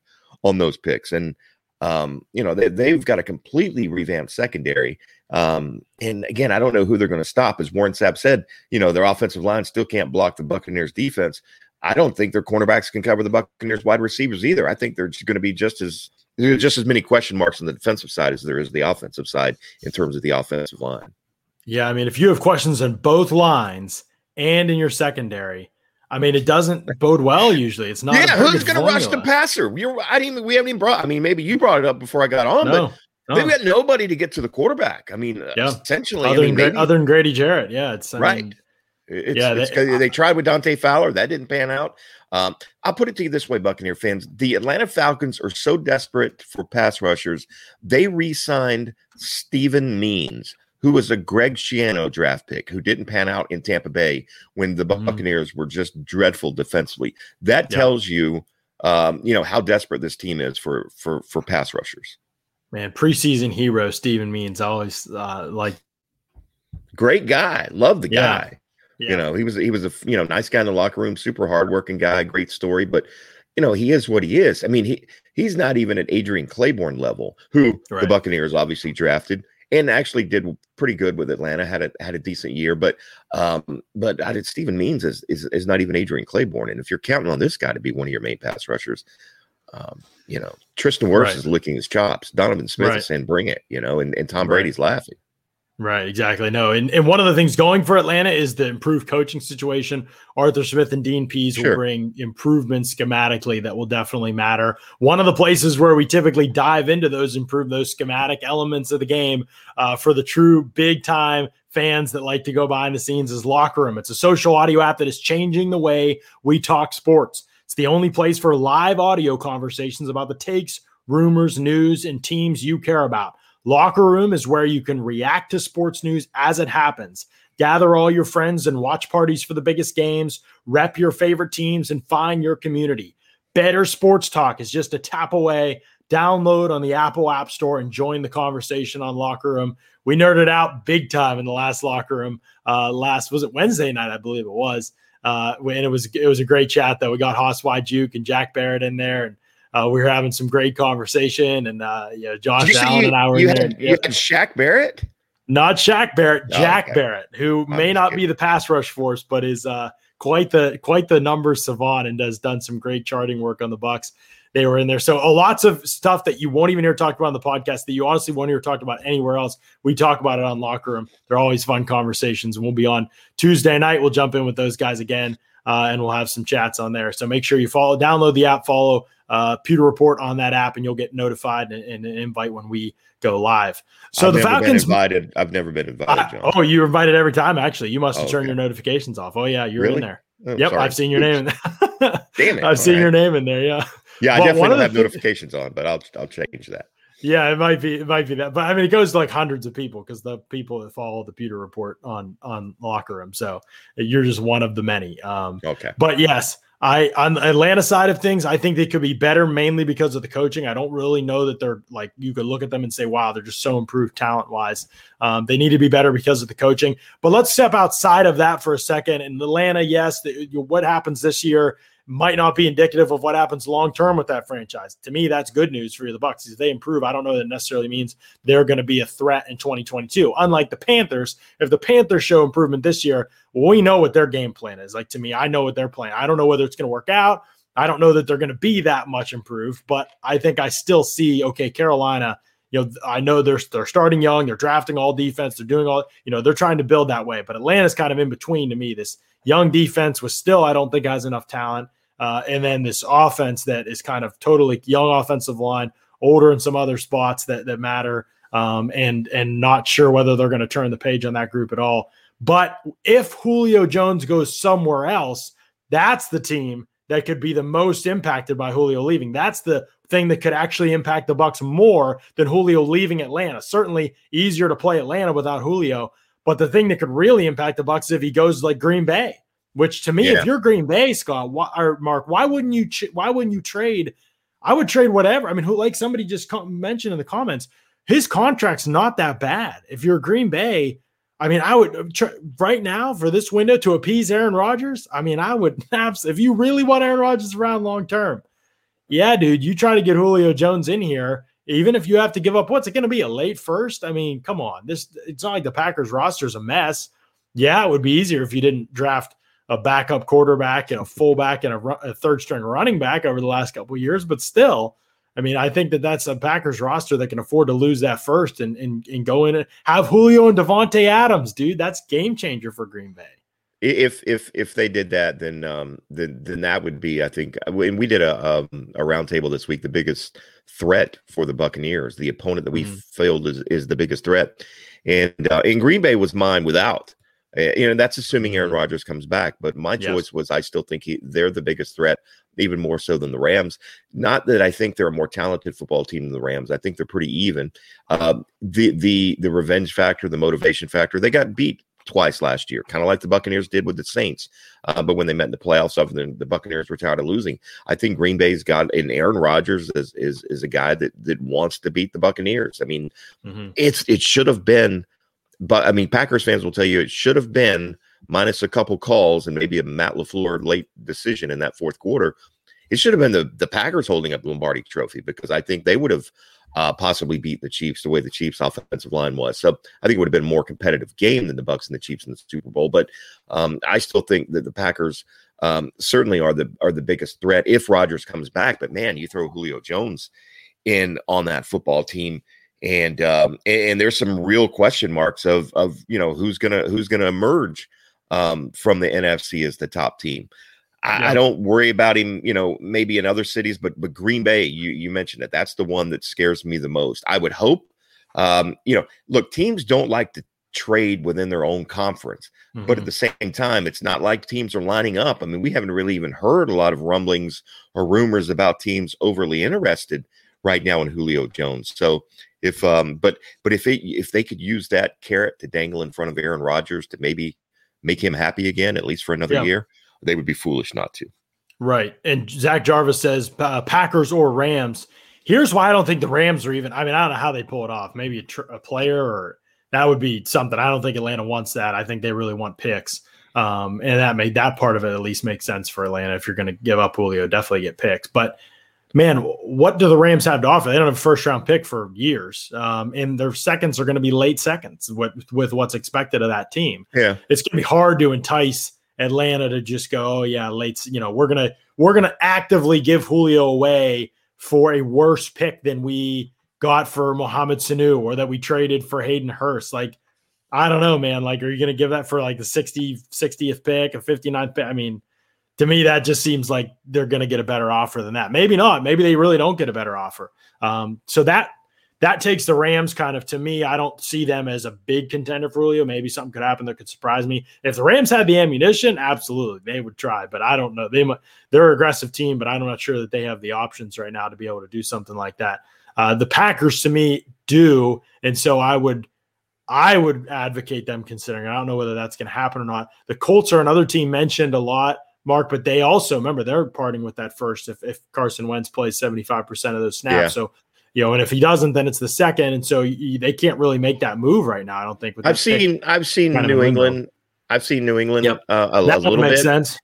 [0.43, 1.35] on those picks and
[1.81, 4.99] um, you know, they, they've got a completely revamped secondary.
[5.31, 7.59] Um, and again, I don't know who they're going to stop.
[7.59, 11.41] As Warren Sapp said, you know, their offensive line still can't block the Buccaneers defense.
[11.81, 14.69] I don't think their cornerbacks can cover the Buccaneers wide receivers either.
[14.69, 16.11] I think they're going to be just as
[16.41, 19.27] there's just as many question marks on the defensive side as there is the offensive
[19.27, 21.13] side in terms of the offensive line.
[21.65, 24.03] Yeah, I mean, if you have questions on both lines
[24.35, 25.71] and in your secondary,
[26.09, 27.89] I mean, it doesn't bode well usually.
[27.89, 28.15] It's not.
[28.15, 29.71] Yeah, who's going to rush the passer?
[29.77, 30.43] You're, I didn't.
[30.43, 31.03] We haven't even brought.
[31.03, 32.95] I mean, maybe you brought it up before I got on, no, but
[33.29, 33.35] no.
[33.35, 35.09] they've got nobody to get to the quarterback.
[35.13, 35.69] I mean, yeah.
[35.69, 38.43] essentially, other, I mean, than, maybe, other than Grady Jarrett, yeah, it's I right.
[38.43, 38.55] Mean,
[39.11, 41.11] it's, yeah, it's they, they tried with Dante Fowler.
[41.11, 41.97] That didn't pan out.
[42.31, 45.75] Um, I'll put it to you this way, Buccaneer fans: the Atlanta Falcons are so
[45.75, 47.45] desperate for pass rushers,
[47.83, 53.51] they re-signed Steven Means, who was a Greg Schiano draft pick, who didn't pan out
[53.51, 55.05] in Tampa Bay when the mm-hmm.
[55.05, 55.57] Buccaneers mm.
[55.57, 57.13] were just dreadful defensively.
[57.41, 58.45] That tells you,
[58.83, 62.17] um, you know, how desperate this team is for for for pass rushers.
[62.71, 65.75] Man, preseason hero Steven Means always uh, like
[66.95, 67.67] great guy.
[67.71, 68.21] Love the yeah.
[68.21, 68.59] guy.
[69.01, 69.11] Yeah.
[69.11, 71.17] You know, he was he was a you know nice guy in the locker room,
[71.17, 72.85] super hardworking guy, great story.
[72.85, 73.07] But
[73.55, 74.63] you know, he is what he is.
[74.63, 78.01] I mean, he he's not even at Adrian Clayborn level, who right.
[78.01, 81.65] the Buccaneers obviously drafted and actually did pretty good with Atlanta.
[81.65, 82.97] had a had a decent year, but
[83.33, 86.91] um, but I did Steven Means is, is is not even Adrian Clayborn, and if
[86.91, 89.03] you're counting on this guy to be one of your main pass rushers,
[89.73, 91.35] um, you know Tristan Wirfs right.
[91.35, 92.29] is licking his chops.
[92.29, 92.97] Donovan Smith right.
[92.99, 95.17] is saying, "Bring it," you know, and, and Tom Brady's laughing.
[95.81, 96.51] Right, exactly.
[96.51, 100.07] No, and, and one of the things going for Atlanta is the improved coaching situation.
[100.37, 101.71] Arthur Smith and Dean Pees sure.
[101.71, 104.77] will bring improvements schematically that will definitely matter.
[104.99, 108.99] One of the places where we typically dive into those improve those schematic elements of
[108.99, 109.45] the game
[109.75, 113.43] uh, for the true big time fans that like to go behind the scenes is
[113.43, 113.97] locker room.
[113.97, 117.45] It's a social audio app that is changing the way we talk sports.
[117.65, 122.63] It's the only place for live audio conversations about the takes, rumors, news, and teams
[122.63, 123.33] you care about.
[123.63, 127.27] Locker room is where you can react to sports news as it happens.
[127.57, 131.91] Gather all your friends and watch parties for the biggest games, rep your favorite teams,
[131.91, 133.15] and find your community.
[133.53, 135.83] Better Sports Talk is just a tap away.
[136.09, 139.77] Download on the Apple App Store and join the conversation on Locker Room.
[140.05, 142.41] We nerded out big time in the last Locker Room.
[142.65, 144.93] Uh, last was it Wednesday night, I believe it was.
[145.23, 147.11] Uh, and it was it was a great chat though.
[147.11, 149.37] We got Hoss Juke and Jack Barrett in there, and
[149.73, 153.15] uh, we were having some great conversation, and uh, you know, Josh Allen you, and
[153.15, 153.67] I were you there.
[153.67, 155.03] Had, you had Shaq Barrett,
[155.47, 156.93] not Shaq Barrett, oh, Jack okay.
[156.93, 158.23] Barrett, who I'm may not kidding.
[158.23, 162.19] be the pass rush force, but is uh, quite the quite the numbers savant and
[162.19, 164.11] has done some great charting work on the Bucs.
[164.53, 167.17] They were in there, so uh, lots of stuff that you won't even hear talked
[167.17, 169.57] about on the podcast that you honestly won't hear talked about anywhere else.
[169.83, 171.07] We talk about it on Locker Room.
[171.29, 173.07] They're always fun conversations, and we'll be on
[173.37, 174.01] Tuesday night.
[174.01, 175.37] We'll jump in with those guys again.
[175.63, 177.11] Uh, and we'll have some chats on there.
[177.11, 180.75] So make sure you follow, download the app, follow uh, Pewter Report on that app,
[180.75, 183.81] and you'll get notified and, and an invite when we go live.
[184.11, 185.31] So I've the Falcons invited.
[185.35, 186.41] I've never been invited.
[186.43, 187.57] oh, you're invited every time.
[187.57, 188.47] Actually, you must have oh, turned okay.
[188.49, 189.37] your notifications off.
[189.37, 189.95] Oh yeah, you're really?
[189.95, 190.23] in there.
[190.45, 190.81] Oh, yep, sorry.
[190.83, 191.45] I've seen your name.
[191.99, 192.63] Damn it!
[192.63, 192.99] I've seen right.
[192.99, 193.63] your name in there.
[193.63, 193.85] Yeah.
[194.21, 196.87] Yeah, I definitely don't have notifications on, but I'll I'll change that.
[197.23, 199.29] Yeah, it might be it might be that, but I mean, it goes to like
[199.29, 203.33] hundreds of people because the people that follow the Pewter Report on on Locker Room.
[203.33, 203.61] So
[203.95, 205.19] you're just one of the many.
[205.21, 209.03] Um, okay, but yes, I on the Atlanta side of things, I think they could
[209.03, 210.65] be better mainly because of the coaching.
[210.65, 213.31] I don't really know that they're like you could look at them and say, "Wow,
[213.31, 214.87] they're just so improved talent wise."
[215.19, 216.95] Um, they need to be better because of the coaching.
[217.21, 219.21] But let's step outside of that for a second.
[219.21, 221.77] In Atlanta, yes, the, what happens this year
[222.11, 224.95] might not be indicative of what happens long term with that franchise.
[225.03, 226.51] To me, that's good news for the Bucs.
[226.51, 229.45] If they improve, I don't know that necessarily means they're going to be a threat
[229.49, 230.33] in 2022.
[230.37, 234.53] Unlike the Panthers, if the Panthers show improvement this year, we know what their game
[234.53, 234.93] plan is.
[234.93, 236.13] Like to me, I know what they're playing.
[236.13, 237.43] I don't know whether it's going to work out.
[237.77, 240.67] I don't know that they're going to be that much improved, but I think I
[240.67, 242.37] still see okay, Carolina
[242.71, 246.05] you know, I know they're they're starting young, they're drafting all defense, they're doing all,
[246.23, 247.41] you know, they're trying to build that way.
[247.41, 248.93] But Atlanta's kind of in between to me.
[248.93, 251.89] This young defense was still, I don't think has enough talent.
[252.21, 256.59] Uh, and then this offense that is kind of totally young offensive line, older in
[256.59, 260.67] some other spots that that matter, um, and and not sure whether they're going to
[260.67, 262.11] turn the page on that group at all.
[262.39, 265.53] But if Julio Jones goes somewhere else,
[265.89, 269.31] that's the team that could be the most impacted by Julio leaving.
[269.31, 273.63] That's the thing that could actually impact the Bucs more than Julio leaving Atlanta.
[273.63, 276.13] Certainly easier to play Atlanta without Julio,
[276.45, 279.37] but the thing that could really impact the Bucs if he goes like Green Bay.
[279.73, 280.39] Which to me, yeah.
[280.39, 282.89] if you're Green Bay, Scott why, or Mark, why wouldn't you?
[283.13, 284.13] why wouldn't you trade?
[284.61, 285.47] I would trade whatever.
[285.47, 287.67] I mean, who like somebody just mentioned in the comments,
[288.05, 289.81] his contract's not that bad.
[289.89, 290.99] If you're Green Bay,
[291.39, 292.29] I mean, I would uh,
[292.59, 295.07] right now for this window to appease Aaron Rodgers.
[295.11, 298.43] I mean, I would if you really want Aaron Rodgers around long term.
[299.07, 302.39] Yeah, dude, you try to get Julio Jones in here, even if you have to
[302.39, 304.03] give up what's it going to be a late first?
[304.03, 307.09] I mean, come on, this it's not like the Packers roster is a mess.
[307.53, 309.35] Yeah, it would be easier if you didn't draft
[309.71, 313.47] a backup quarterback and a fullback and a, a third string running back over the
[313.47, 314.97] last couple of years, but still,
[315.37, 318.19] I mean, I think that that's a Packers roster that can afford to lose that
[318.23, 321.77] first and and, and go in and have Julio and Davante Adams, dude.
[321.77, 323.29] That's game changer for Green Bay.
[323.79, 327.57] If if if they did that, then um then then that would be I think
[327.65, 329.83] and we did a um, a roundtable this week.
[329.83, 332.95] The biggest threat for the Buccaneers, the opponent that we mm-hmm.
[332.95, 334.65] filled is is the biggest threat,
[335.05, 337.15] and uh, in Green Bay was mine without.
[337.57, 338.75] Uh, you know that's assuming Aaron mm-hmm.
[338.75, 340.05] Rodgers comes back, but my yes.
[340.05, 342.19] choice was I still think he, they're the biggest threat,
[342.57, 343.77] even more so than the Rams.
[344.13, 346.71] Not that I think they're a more talented football team than the Rams.
[346.71, 347.71] I think they're pretty even.
[348.09, 352.83] Uh, the the the revenge factor, the motivation factor, they got beat twice last year,
[352.87, 354.49] kind of like the Buccaneers did with the Saints.
[354.85, 357.25] Uh, but when they met in the playoffs, other than the Buccaneers were tired of
[357.25, 361.11] losing, I think Green Bay's got and Aaron Rodgers is is, is a guy that
[361.23, 362.79] that wants to beat the Buccaneers.
[362.81, 363.11] I mean,
[363.45, 363.69] mm-hmm.
[363.75, 365.05] it's it should have been,
[365.61, 367.95] but I mean, Packers fans will tell you it should have been
[368.27, 372.35] minus a couple calls and maybe a Matt LaFleur late decision in that fourth quarter.
[372.89, 375.85] It should have been the the Packers holding up the Lombardi Trophy because I think
[375.85, 376.25] they would have
[376.75, 379.59] uh, possibly beat the Chiefs the way the Chiefs' offensive line was.
[379.59, 381.95] So I think it would have been a more competitive game than the Bucs and
[381.95, 382.89] the Chiefs in the Super Bowl.
[382.89, 383.09] But
[383.49, 385.25] um, I still think that the Packers
[385.61, 388.79] um, certainly are the are the biggest threat if Rodgers comes back.
[388.79, 390.31] But man, you throw Julio Jones
[390.85, 392.41] in on that football team.
[392.83, 397.07] And um, and there's some real question marks of of you know who's gonna who's
[397.07, 397.87] gonna emerge
[398.31, 400.49] um, from the NFC as the top team.
[401.03, 401.31] I, yeah.
[401.31, 404.63] I, don't worry about him, you know, maybe in other cities, but but Green Bay,
[404.63, 405.51] you you mentioned it.
[405.51, 407.23] That's the one that scares me the most.
[407.27, 407.91] I would hope,
[408.35, 412.85] um, you know, look, teams don't like to trade within their own conference, mm-hmm.
[412.85, 413.05] but at mm-hmm.
[413.05, 415.41] the same time, it's not like teams are lining up.
[415.41, 417.63] I mean, we haven't really even heard a lot of rumblings
[417.93, 420.25] or rumors about teams overly interested
[420.63, 421.93] right now in Julio Jones.
[421.95, 422.25] So
[422.61, 426.11] if um, but but if it if they could use that carrot to dangle in
[426.11, 427.57] front of Aaron Rodgers to maybe
[428.03, 429.63] make him happy again, at least for another yeah.
[429.63, 429.87] year
[430.23, 431.25] they would be foolish not to.
[431.79, 432.15] Right.
[432.23, 435.07] And Zach Jarvis says uh, Packers or Rams.
[435.45, 436.93] Here's why I don't think the Rams are even.
[436.93, 438.13] I mean, I don't know how they pull it off.
[438.13, 439.57] Maybe a, tr- a player or
[439.91, 440.77] that would be something.
[440.77, 441.95] I don't think Atlanta wants that.
[441.95, 443.21] I think they really want picks.
[443.55, 446.35] Um, and that made that part of it at least make sense for Atlanta.
[446.35, 448.27] If you're going to give up Julio, definitely get picks.
[448.27, 448.59] But
[449.13, 450.89] man, what do the Rams have to offer?
[450.89, 454.15] They don't have a first round pick for years, um, and their seconds are going
[454.15, 457.05] to be late seconds with, with what's expected of that team.
[457.13, 461.05] Yeah, it's going to be hard to entice Atlanta to just go, oh yeah, late,
[461.05, 466.01] you know, we're gonna we're gonna actively give Julio away for a worse pick than
[466.01, 469.93] we got for Mohamed Sanu or that we traded for Hayden Hurst.
[469.93, 470.17] Like,
[470.71, 471.43] I don't know, man.
[471.43, 474.85] Like, are you gonna give that for like the 60, 60th pick, a 59th pick?
[474.85, 475.21] I mean,
[475.81, 478.51] to me, that just seems like they're gonna get a better offer than that.
[478.51, 479.01] Maybe not.
[479.01, 480.51] Maybe they really don't get a better offer.
[480.79, 481.71] Um, so that
[482.19, 483.83] that takes the Rams kind of to me.
[483.83, 486.05] I don't see them as a big contender for Julio.
[486.05, 487.65] Maybe something could happen that could surprise me.
[487.83, 490.45] If the Rams had the ammunition, absolutely they would try.
[490.45, 491.09] But I don't know.
[491.09, 491.25] They
[491.71, 494.49] they're an aggressive team, but I'm not sure that they have the options right now
[494.49, 495.79] to be able to do something like that.
[496.15, 499.27] Uh, the Packers to me do, and so I would
[499.87, 501.65] I would advocate them considering.
[501.65, 503.09] I don't know whether that's going to happen or not.
[503.25, 505.17] The Colts are another team mentioned a lot.
[505.45, 509.19] Mark, but they also remember they're parting with that first if, if Carson Wentz plays
[509.19, 510.35] 75% of those snaps.
[510.35, 510.47] Yeah.
[510.47, 510.71] So
[511.13, 513.77] you know, and if he doesn't, then it's the second, and so you, they can't
[513.77, 514.97] really make that move right now.
[514.97, 515.35] I don't think.
[515.43, 517.27] I've seen, I've seen New England.
[517.69, 518.61] I've seen New England yep.
[518.69, 519.59] uh, a, that a little bit.
[519.59, 519.97] Sense.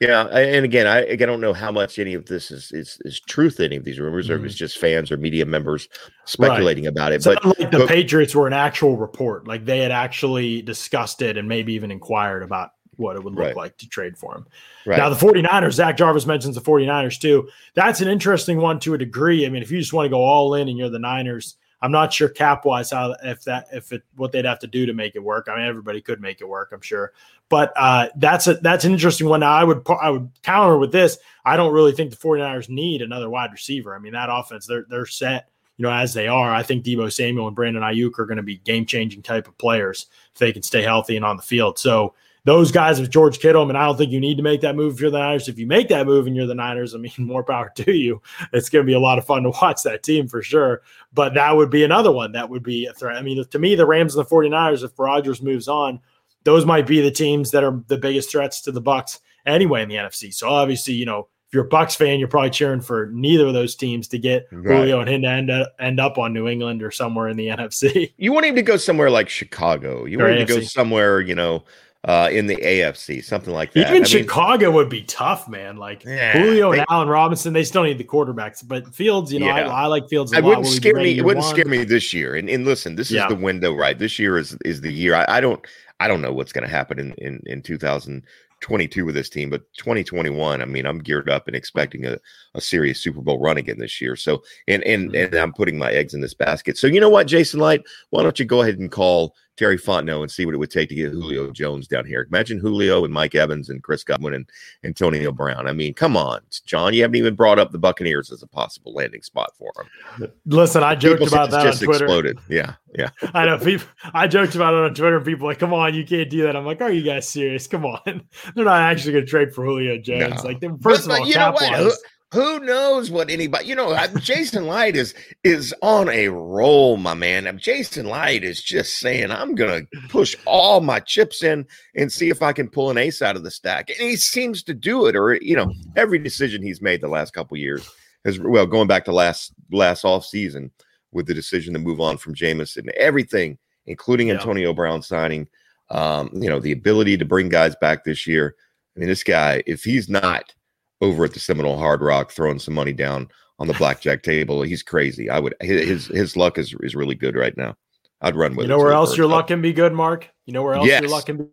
[0.00, 3.20] Yeah, and again, I, I don't know how much any of this is is, is
[3.20, 3.60] truth.
[3.60, 4.30] Any of these rumors, mm.
[4.30, 4.58] or if it's mm.
[4.58, 5.88] just fans or media members
[6.24, 6.90] speculating right.
[6.90, 7.22] about it.
[7.24, 11.36] but like the but, Patriots were an actual report, like they had actually discussed it
[11.36, 12.70] and maybe even inquired about
[13.00, 13.56] what it would look right.
[13.56, 14.46] like to trade for him.
[14.86, 14.98] Right.
[14.98, 17.48] Now, the 49ers, Zach Jarvis mentions the 49ers too.
[17.74, 19.46] That's an interesting one to a degree.
[19.46, 21.92] I mean, if you just want to go all in and you're the Niners, I'm
[21.92, 24.92] not sure cap wise how if that if it what they'd have to do to
[24.92, 25.48] make it work.
[25.50, 27.14] I mean, everybody could make it work, I'm sure,
[27.48, 29.40] but uh, that's a that's an interesting one.
[29.40, 31.16] Now, I would I would counter with this.
[31.44, 33.94] I don't really think the 49ers need another wide receiver.
[33.94, 35.48] I mean, that offense they're they're set
[35.80, 38.42] you know, as they are, I think Deebo Samuel and Brandon Aiyuk are going to
[38.42, 41.78] be game changing type of players if they can stay healthy and on the field.
[41.78, 42.12] So
[42.44, 44.76] those guys with George Kittle, I mean, I don't think you need to make that
[44.76, 45.48] move if you're the Niners.
[45.48, 48.22] If you make that move and you're the Niners, I mean, more power to you.
[48.52, 50.82] It's going to be a lot of fun to watch that team for sure.
[51.12, 53.16] But that would be another one that would be a threat.
[53.16, 56.00] I mean, to me, the Rams and the 49ers, if Rodgers moves on,
[56.44, 59.88] those might be the teams that are the biggest threats to the Bucs anyway in
[59.88, 60.32] the NFC.
[60.32, 63.54] So obviously, you know, if you're a Bucs fan, you're probably cheering for neither of
[63.54, 64.76] those teams to get right.
[64.76, 67.48] Julio and him to end up, end up on New England or somewhere in the
[67.48, 68.12] NFC.
[68.16, 70.04] You want him to go somewhere like Chicago.
[70.04, 71.64] You want him to go somewhere, you know,
[72.04, 73.90] uh, in the AFC, something like that.
[73.90, 75.76] Even I Chicago mean, would be tough, man.
[75.76, 79.46] Like yeah, Julio and Allen Robinson, they still need the quarterbacks, but Fields, you know,
[79.46, 79.68] yeah.
[79.68, 80.32] I, I, like Fields.
[80.32, 81.18] it wouldn't scare me.
[81.18, 81.54] It wouldn't one.
[81.54, 82.36] scare me this year.
[82.36, 83.24] And, and listen, this yeah.
[83.24, 83.98] is the window, right?
[83.98, 85.14] This year is is the year.
[85.14, 85.64] I, I don't
[86.00, 89.70] I don't know what's going to happen in in in 2022 with this team, but
[89.76, 90.62] 2021.
[90.62, 92.16] I mean, I'm geared up and expecting a,
[92.54, 94.16] a serious Super Bowl run again this year.
[94.16, 95.34] So, and and mm-hmm.
[95.34, 96.78] and I'm putting my eggs in this basket.
[96.78, 100.22] So, you know what, Jason Licht, why don't you go ahead and call Terry Fontenot
[100.22, 102.26] and see what it would take to get Julio Jones down here.
[102.30, 104.50] Imagine Julio and Mike Evans and Chris Godwin and
[104.84, 105.66] Antonio Brown.
[105.66, 106.94] I mean, come on, John.
[106.94, 110.32] You haven't even brought up the Buccaneers as a possible landing spot for him.
[110.46, 112.04] Listen, I joked people about that just on Twitter.
[112.06, 112.38] Exploded.
[112.48, 113.10] Yeah, yeah.
[113.34, 113.58] I know.
[113.58, 115.20] People, I joked about it on Twitter.
[115.20, 116.56] People like, come on, you can't do that.
[116.56, 117.66] I'm like, are you guys serious?
[117.66, 118.00] Come on,
[118.54, 120.42] they're not actually going to trade for Julio Jones.
[120.42, 120.50] No.
[120.50, 121.94] Like, first but, of all, you know what?
[122.32, 127.58] Who knows what anybody you know Jason Licht is is on a roll my man.
[127.58, 131.66] Jason Licht is just saying i'm gonna push all my chips in
[131.96, 133.90] and see if i can pull an ace out of the stack.
[133.90, 137.32] And he seems to do it or you know every decision he's made the last
[137.32, 137.88] couple years
[138.24, 140.70] as well going back to last last off season
[141.10, 144.34] with the decision to move on from Jameson, and everything including yeah.
[144.34, 145.48] antonio brown signing
[145.90, 148.54] um, you know the ability to bring guys back this year.
[148.96, 150.54] I mean this guy if he's not
[151.00, 154.62] over at the Seminole Hard Rock throwing some money down on the blackjack table.
[154.62, 155.30] He's crazy.
[155.30, 157.76] I would his his luck is is really good right now.
[158.20, 158.64] I'd run with.
[158.64, 158.68] It.
[158.68, 160.28] You know where else your luck can be good, Mark?
[160.46, 161.02] You know where else yes.
[161.02, 161.44] your luck can be?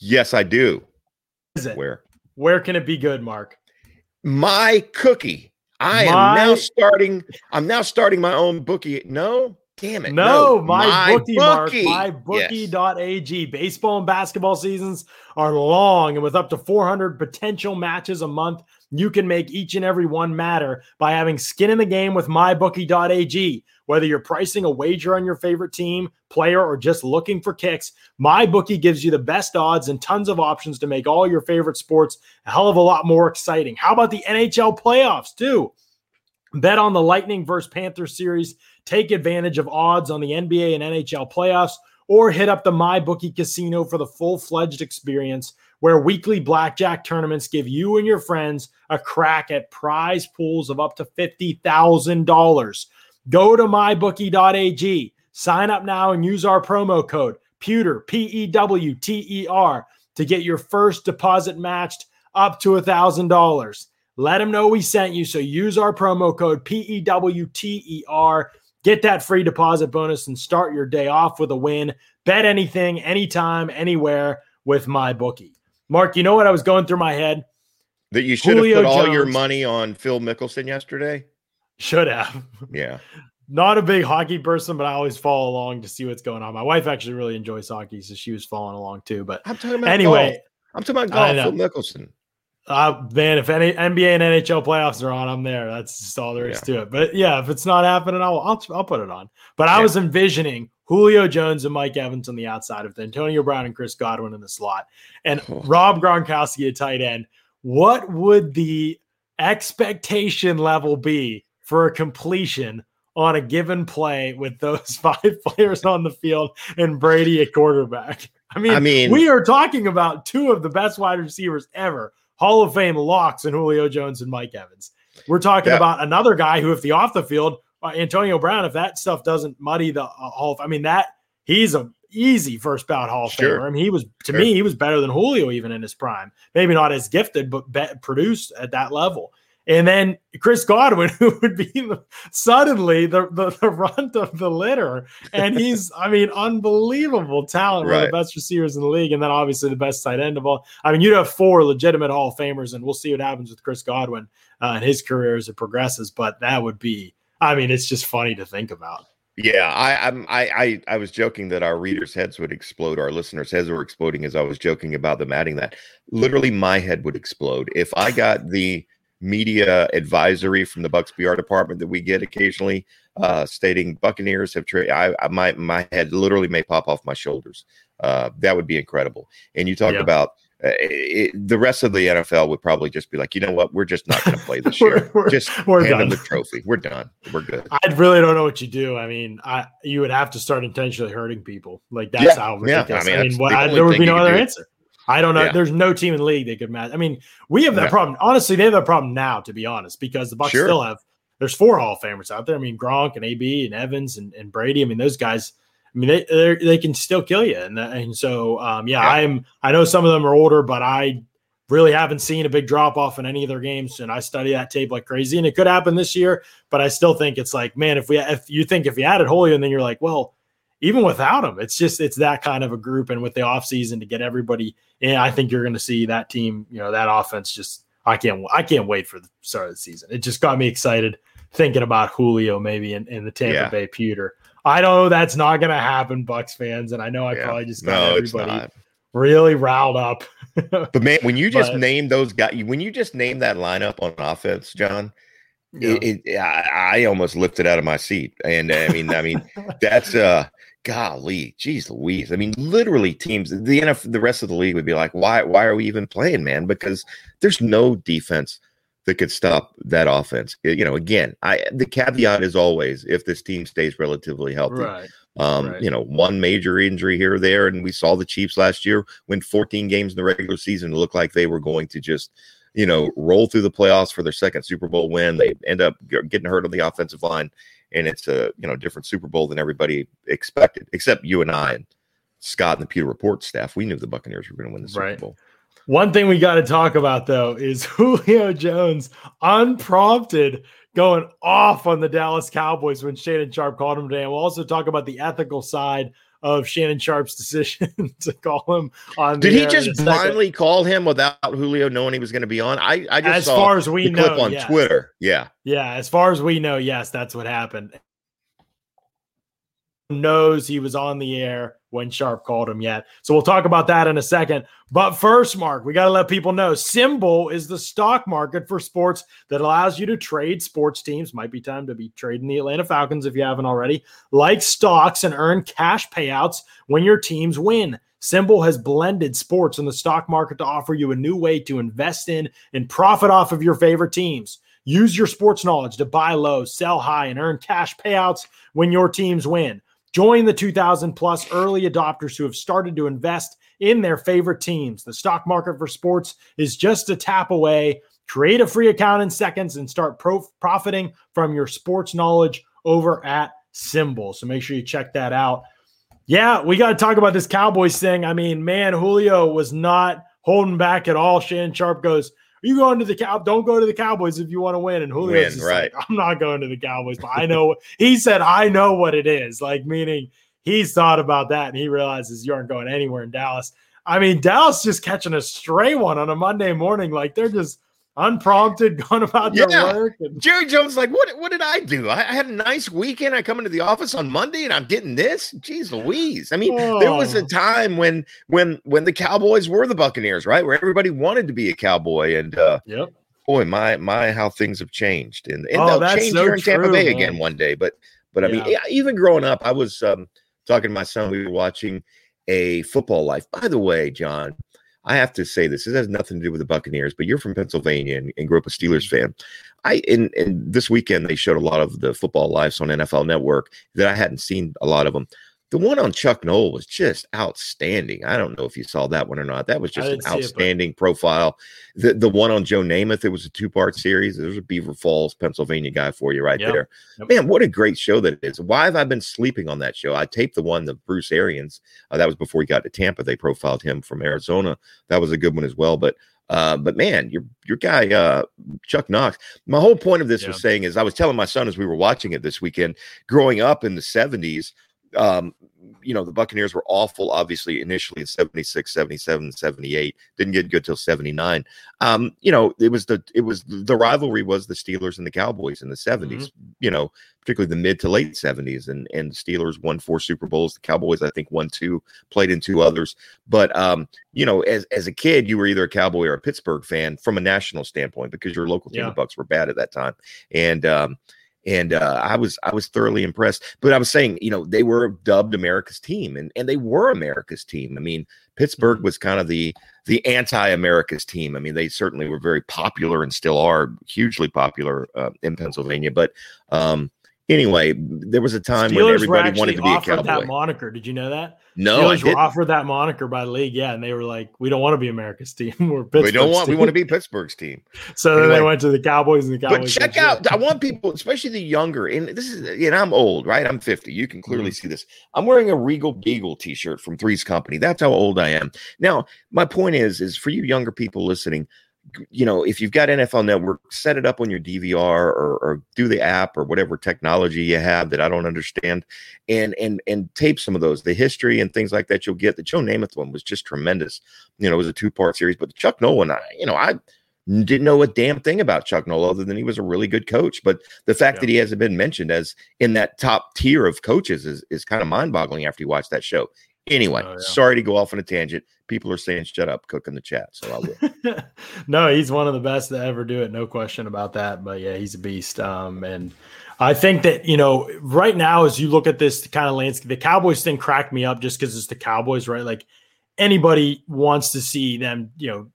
[0.00, 0.82] Yes, I do.
[1.56, 2.02] Is it where?
[2.34, 3.56] Where can it be good, Mark?
[4.24, 5.52] My cookie.
[5.80, 6.40] I my...
[6.40, 7.24] am now starting.
[7.52, 9.02] I'm now starting my own bookie.
[9.04, 10.12] No, Damn it.
[10.12, 11.84] No, no my, my, bookie, bookie.
[11.84, 13.40] Mark, mybookie.ag.
[13.40, 13.50] Yes.
[13.50, 15.04] Baseball and basketball seasons
[15.36, 19.74] are long, and with up to 400 potential matches a month, you can make each
[19.74, 23.64] and every one matter by having skin in the game with mybookie.ag.
[23.86, 27.92] Whether you're pricing a wager on your favorite team, player, or just looking for kicks,
[28.20, 31.76] MyBookie gives you the best odds and tons of options to make all your favorite
[31.76, 33.76] sports a hell of a lot more exciting.
[33.76, 35.72] How about the NHL playoffs, too?
[36.54, 38.56] Bet on the Lightning versus Panthers series.
[38.84, 41.74] Take advantage of odds on the NBA and NHL playoffs,
[42.08, 47.46] or hit up the MyBookie Casino for the full fledged experience where weekly blackjack tournaments
[47.48, 52.86] give you and your friends a crack at prize pools of up to $50,000.
[53.28, 58.94] Go to mybookie.ag, sign up now, and use our promo code Pewter, P E W
[58.94, 63.86] T E R, to get your first deposit matched up to $1,000.
[64.16, 65.24] Let them know we sent you.
[65.24, 68.50] So use our promo code P E W T E R.
[68.84, 71.94] Get that free deposit bonus and start your day off with a win.
[72.24, 75.54] Bet anything, anytime, anywhere with my bookie.
[75.88, 77.44] Mark, you know what I was going through my head?
[78.12, 81.24] That you should Julio have put all Jones, your money on Phil Mickelson yesterday?
[81.78, 82.44] Should have.
[82.72, 82.98] Yeah.
[83.50, 86.52] Not a big hockey person, but I always follow along to see what's going on.
[86.52, 89.24] My wife actually really enjoys hockey, so she was following along too.
[89.24, 90.30] But I'm talking about anyway.
[90.30, 90.38] Golf.
[90.74, 91.56] I'm talking about golf.
[91.56, 92.08] Phil Mickelson.
[92.68, 95.70] Uh, man, if any NBA and NHL playoffs are on, I'm there.
[95.70, 96.74] That's just all there is yeah.
[96.74, 96.90] to it.
[96.90, 99.30] But yeah, if it's not happening, I'll I'll, I'll put it on.
[99.56, 103.64] But I was envisioning Julio Jones and Mike Evans on the outside of Antonio Brown
[103.64, 104.86] and Chris Godwin in the slot,
[105.24, 105.62] and oh.
[105.64, 107.26] Rob Gronkowski at tight end.
[107.62, 109.00] What would the
[109.38, 112.84] expectation level be for a completion
[113.16, 118.30] on a given play with those five players on the field and Brady at quarterback?
[118.50, 122.12] I mean, I mean, we are talking about two of the best wide receivers ever
[122.38, 124.92] Hall of Fame locks in Julio Jones and Mike Evans.
[125.26, 125.76] We're talking yeah.
[125.76, 129.24] about another guy who, if the off the field, uh, Antonio Brown, if that stuff
[129.24, 131.08] doesn't muddy the uh, Hall, of, I mean that
[131.44, 133.58] he's a easy first bout Hall of sure.
[133.58, 133.66] Famer.
[133.66, 134.40] I mean, he was to sure.
[134.40, 136.32] me, he was better than Julio even in his prime.
[136.54, 139.32] Maybe not as gifted, but be- produced at that level.
[139.68, 141.90] And then Chris Godwin, who would be
[142.32, 145.06] suddenly the, the, the runt of the litter.
[145.32, 147.94] And he's, I mean, unbelievable talent, right.
[147.94, 149.12] one of the best receivers in the league.
[149.12, 150.66] And then obviously the best tight end of all.
[150.82, 153.62] I mean, you'd have four legitimate Hall of Famers, and we'll see what happens with
[153.62, 154.26] Chris Godwin
[154.62, 156.10] uh, in his career as it progresses.
[156.10, 159.04] But that would be, I mean, it's just funny to think about.
[159.36, 163.12] Yeah, I, I'm, I, I, I was joking that our readers' heads would explode, our
[163.12, 165.76] listeners' heads were exploding as I was joking about them adding that.
[166.10, 168.84] Literally, my head would explode if I got the
[169.20, 174.64] media advisory from the Bucs PR department that we get occasionally, uh, stating Buccaneers have
[174.64, 174.90] traded.
[174.90, 177.64] I, I, my my head literally may pop off my shoulders.
[178.00, 179.28] Uh, that would be incredible.
[179.54, 180.00] And you talk yeah.
[180.00, 180.30] about
[180.62, 183.72] uh, it, the rest of the NFL would probably just be like, you know what,
[183.72, 185.10] we're just not going to play this year.
[185.14, 185.98] we're, just we're hand done.
[186.00, 186.62] them the trophy.
[186.64, 187.10] We're done.
[187.32, 187.66] We're good.
[187.70, 188.96] I really don't know what you do.
[188.96, 191.82] I mean, I you would have to start intentionally hurting people.
[191.90, 193.06] Like that's yeah, how ridiculous.
[193.06, 194.66] Yeah, I mean, I mean what, the there would be no other answer.
[195.08, 195.44] I don't know.
[195.44, 195.52] Yeah.
[195.52, 196.92] There's no team in the league that could match.
[196.92, 197.90] I mean, we have that yeah.
[197.90, 198.16] problem.
[198.20, 200.66] Honestly, they have that problem now, to be honest, because the Bucs sure.
[200.66, 200.98] still have.
[201.38, 202.56] There's four Hall of Famers out there.
[202.56, 204.82] I mean, Gronk and AB and Evans and, and Brady.
[204.82, 205.52] I mean, those guys.
[205.94, 209.46] I mean, they they can still kill you, and and so um, yeah, yeah, I'm.
[209.62, 211.24] I know some of them are older, but I
[211.70, 214.52] really haven't seen a big drop off in any of their games, and I study
[214.52, 215.38] that tape like crazy.
[215.38, 218.18] And it could happen this year, but I still think it's like, man, if we
[218.18, 220.34] if you think if you added Julio, and then you're like, well,
[220.80, 223.10] even without him, it's just it's that kind of a group.
[223.10, 226.30] And with the offseason to get everybody in, I think you're going to see that
[226.30, 229.74] team, you know, that offense just I can't I can't wait for the start of
[229.74, 230.08] the season.
[230.12, 231.18] It just got me excited
[231.52, 233.68] thinking about Julio maybe in, in the Tampa yeah.
[233.68, 234.34] Bay pewter.
[234.64, 237.44] I know that's not going to happen, Bucs fans, and I know I yeah.
[237.44, 238.68] probably just got no, everybody
[239.14, 240.24] really riled up.
[240.70, 244.02] but man, when you just but, name those guys, when you just name that lineup
[244.02, 245.12] on offense, John,
[245.72, 245.96] yeah.
[246.02, 249.42] it, it, I, I almost lifted out of my seat, and I mean, I mean,
[249.80, 250.48] that's uh
[250.88, 252.32] golly, geez Louise.
[252.32, 255.42] I mean, literally teams, the NFL, the rest of the league would be like, why,
[255.42, 256.64] why are we even playing, man?
[256.64, 257.04] Because
[257.40, 258.58] there's no defense
[259.04, 260.56] that could stop that offense.
[260.64, 264.82] You know, again, I the caveat is always if this team stays relatively healthy.
[264.82, 265.10] Right.
[265.36, 265.82] Um, right.
[265.82, 269.04] you know, one major injury here or there, and we saw the Chiefs last year
[269.26, 270.92] win 14 games in the regular season.
[270.92, 272.30] It looked like they were going to just,
[272.72, 275.36] you know, roll through the playoffs for their second Super Bowl win.
[275.36, 277.50] They end up getting hurt on the offensive line
[277.92, 281.74] and it's a you know different Super Bowl than everybody expected, except you and I
[281.74, 281.86] and
[282.40, 283.76] Scott and the Pewter Report staff.
[283.76, 285.18] We knew the Buccaneers were going to win the Super right.
[285.18, 285.36] Bowl.
[285.86, 292.00] One thing we got to talk about though is Julio Jones unprompted going off on
[292.00, 294.22] the Dallas Cowboys when Shannon Sharpe called him today.
[294.22, 298.90] And we'll also talk about the ethical side of Shannon Sharpe's decision to call him
[299.16, 299.40] on.
[299.40, 302.78] Did he just blindly call him without Julio knowing he was going to be on?
[302.78, 304.66] I, I just as far as we know on yes.
[304.66, 305.14] Twitter.
[305.20, 305.94] Yeah, yeah.
[305.94, 307.98] As far as we know, yes, that's what happened.
[310.10, 313.04] Knows he was on the air when Sharpe called him yet.
[313.20, 314.64] So we'll talk about that in a second.
[314.90, 318.80] But first, Mark, we got to let people know SimBull is the stock market for
[318.80, 321.34] sports that allows you to trade sports teams.
[321.34, 325.24] Might be time to be trading the Atlanta Falcons if you haven't already, like stocks
[325.24, 327.98] and earn cash payouts when your teams win.
[328.22, 331.80] SimBull has blended sports and the stock market to offer you a new way to
[331.80, 334.60] invest in and profit off of your favorite teams.
[334.84, 339.10] Use your sports knowledge to buy low, sell high, and earn cash payouts when your
[339.10, 339.82] teams win.
[340.12, 345.04] Join the 2000 plus early adopters who have started to invest in their favorite teams.
[345.04, 348.02] The stock market for sports is just a tap away.
[348.28, 353.24] Create a free account in seconds and start pro- profiting from your sports knowledge over
[353.24, 354.34] at SimBull.
[354.34, 355.62] So make sure you check that out.
[356.26, 358.24] Yeah, we got to talk about this Cowboys thing.
[358.24, 361.40] I mean, man, Julio was not holding back at all.
[361.40, 363.38] Shannon Sharpe goes, you going to the cow?
[363.38, 365.02] Don't go to the Cowboys if you want to win.
[365.02, 365.94] And Julio's win, right?
[365.94, 369.14] Like, I'm not going to the Cowboys, but I know he said I know what
[369.14, 369.60] it is.
[369.60, 370.30] Like meaning
[370.62, 373.72] he's thought about that and he realizes you aren't going anywhere in Dallas.
[374.06, 377.10] I mean, Dallas just catching a stray one on a Monday morning.
[377.10, 377.80] Like they're just
[378.18, 379.66] unprompted, gone about yeah.
[379.66, 380.16] their work.
[380.20, 382.08] And- Jerry Jones, like, what what did I do?
[382.08, 383.34] I, I, had a nice weekend.
[383.34, 385.54] I come into the office on Monday and I'm getting this.
[385.60, 386.52] Jeez Louise.
[386.52, 387.00] I mean, oh.
[387.00, 387.46] there was a oh.
[387.46, 390.64] time when when when the Cowboys were the Buccaneers, right?
[390.64, 392.36] Where everybody wanted to be a cowboy.
[392.36, 393.08] And uh yep.
[393.46, 395.48] boy, my my how things have changed.
[395.48, 397.14] And, and oh, they'll change so here in Tampa Bay man.
[397.14, 397.74] again one day.
[397.74, 397.94] But
[398.34, 398.64] but I yeah.
[398.64, 400.28] mean, even growing up, I was um
[400.66, 402.02] talking to my son, we were watching
[402.46, 403.46] a football life.
[403.50, 404.54] By the way, John,
[405.08, 405.86] I have to say this.
[405.86, 408.58] This has nothing to do with the Buccaneers, but you're from Pennsylvania and, and grew
[408.58, 409.16] up a Steelers mm-hmm.
[409.16, 409.34] fan.
[409.84, 413.26] I in, in this weekend they showed a lot of the football lives on NFL
[413.26, 415.26] Network that I hadn't seen a lot of them.
[415.70, 418.24] The one on Chuck Noll was just outstanding.
[418.24, 419.66] I don't know if you saw that one or not.
[419.66, 421.58] That was just an outstanding it, profile.
[421.94, 424.38] The the one on Joe Namath, it was a two part series.
[424.38, 426.72] There's a Beaver Falls, Pennsylvania guy for you right yep.
[426.72, 426.88] there.
[427.18, 427.28] Yep.
[427.28, 428.60] Man, what a great show that is.
[428.60, 430.14] Why have I been sleeping on that show?
[430.14, 431.82] I taped the one, the Bruce Arians.
[432.10, 433.22] Uh, that was before he got to Tampa.
[433.22, 434.78] They profiled him from Arizona.
[435.08, 435.98] That was a good one as well.
[435.98, 436.16] But
[436.50, 438.42] uh, but man, your your guy uh,
[438.86, 439.36] Chuck Knox.
[439.66, 440.48] My whole point of this yeah.
[440.48, 442.96] was saying is I was telling my son as we were watching it this weekend.
[443.26, 444.72] Growing up in the '70s,
[445.16, 445.54] um,
[446.02, 450.16] you know, the Buccaneers were awful, obviously, initially in 76, 77, 78.
[450.36, 451.64] Didn't get good till 79.
[452.00, 455.30] Um, you know, it was the it was the rivalry was the Steelers and the
[455.30, 456.70] Cowboys in the 70s, mm-hmm.
[456.80, 458.88] you know, particularly the mid to late 70s.
[458.88, 460.74] And and Steelers won four Super Bowls.
[460.74, 463.16] The Cowboys, I think, won two, played in two others.
[463.48, 466.40] But um, you know, as as a kid, you were either a Cowboy or a
[466.40, 469.10] Pittsburgh fan from a national standpoint because your local team, yeah.
[469.10, 470.14] the Bucs, were bad at that time.
[470.52, 471.18] And um,
[471.68, 473.62] and uh, I was I was thoroughly impressed.
[473.80, 477.10] But I was saying, you know, they were dubbed America's team, and and they were
[477.10, 477.96] America's team.
[477.98, 478.26] I mean,
[478.56, 479.04] Pittsburgh mm-hmm.
[479.04, 479.74] was kind of the
[480.06, 481.54] the anti-America's team.
[481.54, 486.10] I mean, they certainly were very popular and still are hugely popular uh, in Pennsylvania.
[486.10, 486.32] But
[486.70, 487.10] um,
[487.48, 490.22] anyway, there was a time Steelers when everybody wanted to be a cowboy.
[490.22, 491.58] That moniker, did you know that?
[491.76, 493.72] No, Steelers were offered that moniker by the league.
[493.72, 495.74] Yeah, and they were like, "We don't want to be America's team.
[495.78, 496.66] We're Pittsburgh's We don't want.
[496.66, 496.74] Team.
[496.74, 497.82] We want to be Pittsburgh's team."
[498.16, 499.94] so anyway, then they went to the Cowboys, and the Cowboys.
[499.94, 500.50] But check out.
[500.50, 503.66] I want people, especially the younger, and this is, you know, I'm old, right?
[503.66, 504.12] I'm 50.
[504.12, 504.72] You can clearly mm-hmm.
[504.72, 505.06] see this.
[505.34, 507.78] I'm wearing a Regal Beagle T-shirt from Three's Company.
[507.78, 508.72] That's how old I am.
[508.98, 511.68] Now, my point is, is for you younger people listening
[512.30, 515.82] you know, if you've got NFL Network, set it up on your DVR or, or,
[515.94, 519.04] do the app or whatever technology you have that I don't understand,
[519.48, 522.26] and and and tape some of those, the history and things like that.
[522.26, 524.20] You'll get the Joe Namath one was just tremendous.
[524.58, 526.74] You know, it was a two part series, but the Chuck Nolan, I, you know,
[526.74, 526.98] I
[527.48, 530.26] didn't know a damn thing about Chuck Noll other than he was a really good
[530.26, 530.60] coach.
[530.62, 531.40] But the fact yeah.
[531.40, 535.00] that he hasn't been mentioned as in that top tier of coaches is, is kind
[535.00, 536.48] of mind boggling after you watch that show.
[536.90, 537.38] Anyway, oh, yeah.
[537.38, 538.64] sorry to go off on a tangent.
[538.86, 540.48] People are saying shut up, cook in the chat.
[540.52, 541.36] So I will.
[541.86, 543.52] no, he's one of the best to ever do it.
[543.52, 544.64] No question about that.
[544.64, 545.60] But yeah, he's a beast.
[545.60, 546.32] Um, and
[546.80, 550.08] I think that, you know, right now, as you look at this kind of landscape,
[550.08, 552.62] the Cowboys thing cracked me up just because it's the Cowboys, right?
[552.62, 552.86] Like
[553.36, 555.70] anybody wants to see them, you know,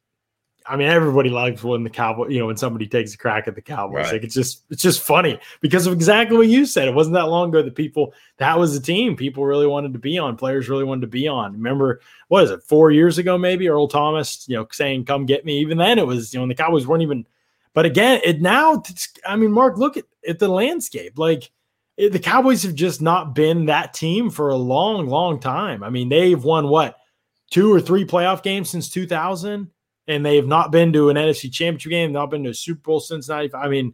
[0.66, 3.55] I mean, everybody likes when the Cowboy, you know, when somebody takes a crack at
[3.55, 4.05] the Cowboys.
[4.05, 4.14] Right.
[4.14, 6.88] Like it's just, it's just funny because of exactly what you said.
[6.88, 9.99] It wasn't that long ago that people, that was the team people really wanted to
[9.99, 10.38] be on.
[10.38, 11.53] Players really wanted to be on.
[11.53, 15.45] Remember, what is it, four years ago, maybe Earl Thomas, you know, saying, "Come get
[15.45, 17.26] me." Even then, it was, you know, the Cowboys weren't even.
[17.74, 18.82] But again, it now,
[19.26, 21.18] I mean, Mark, look at at the landscape.
[21.18, 21.51] Like
[21.97, 25.84] it, the Cowboys have just not been that team for a long, long time.
[25.84, 26.97] I mean, they've won what
[27.51, 29.70] two or three playoff games since 2000
[30.08, 32.82] and they have not been to an NFC championship game, not been to a Super
[32.82, 33.64] Bowl since 95.
[33.64, 33.93] I mean,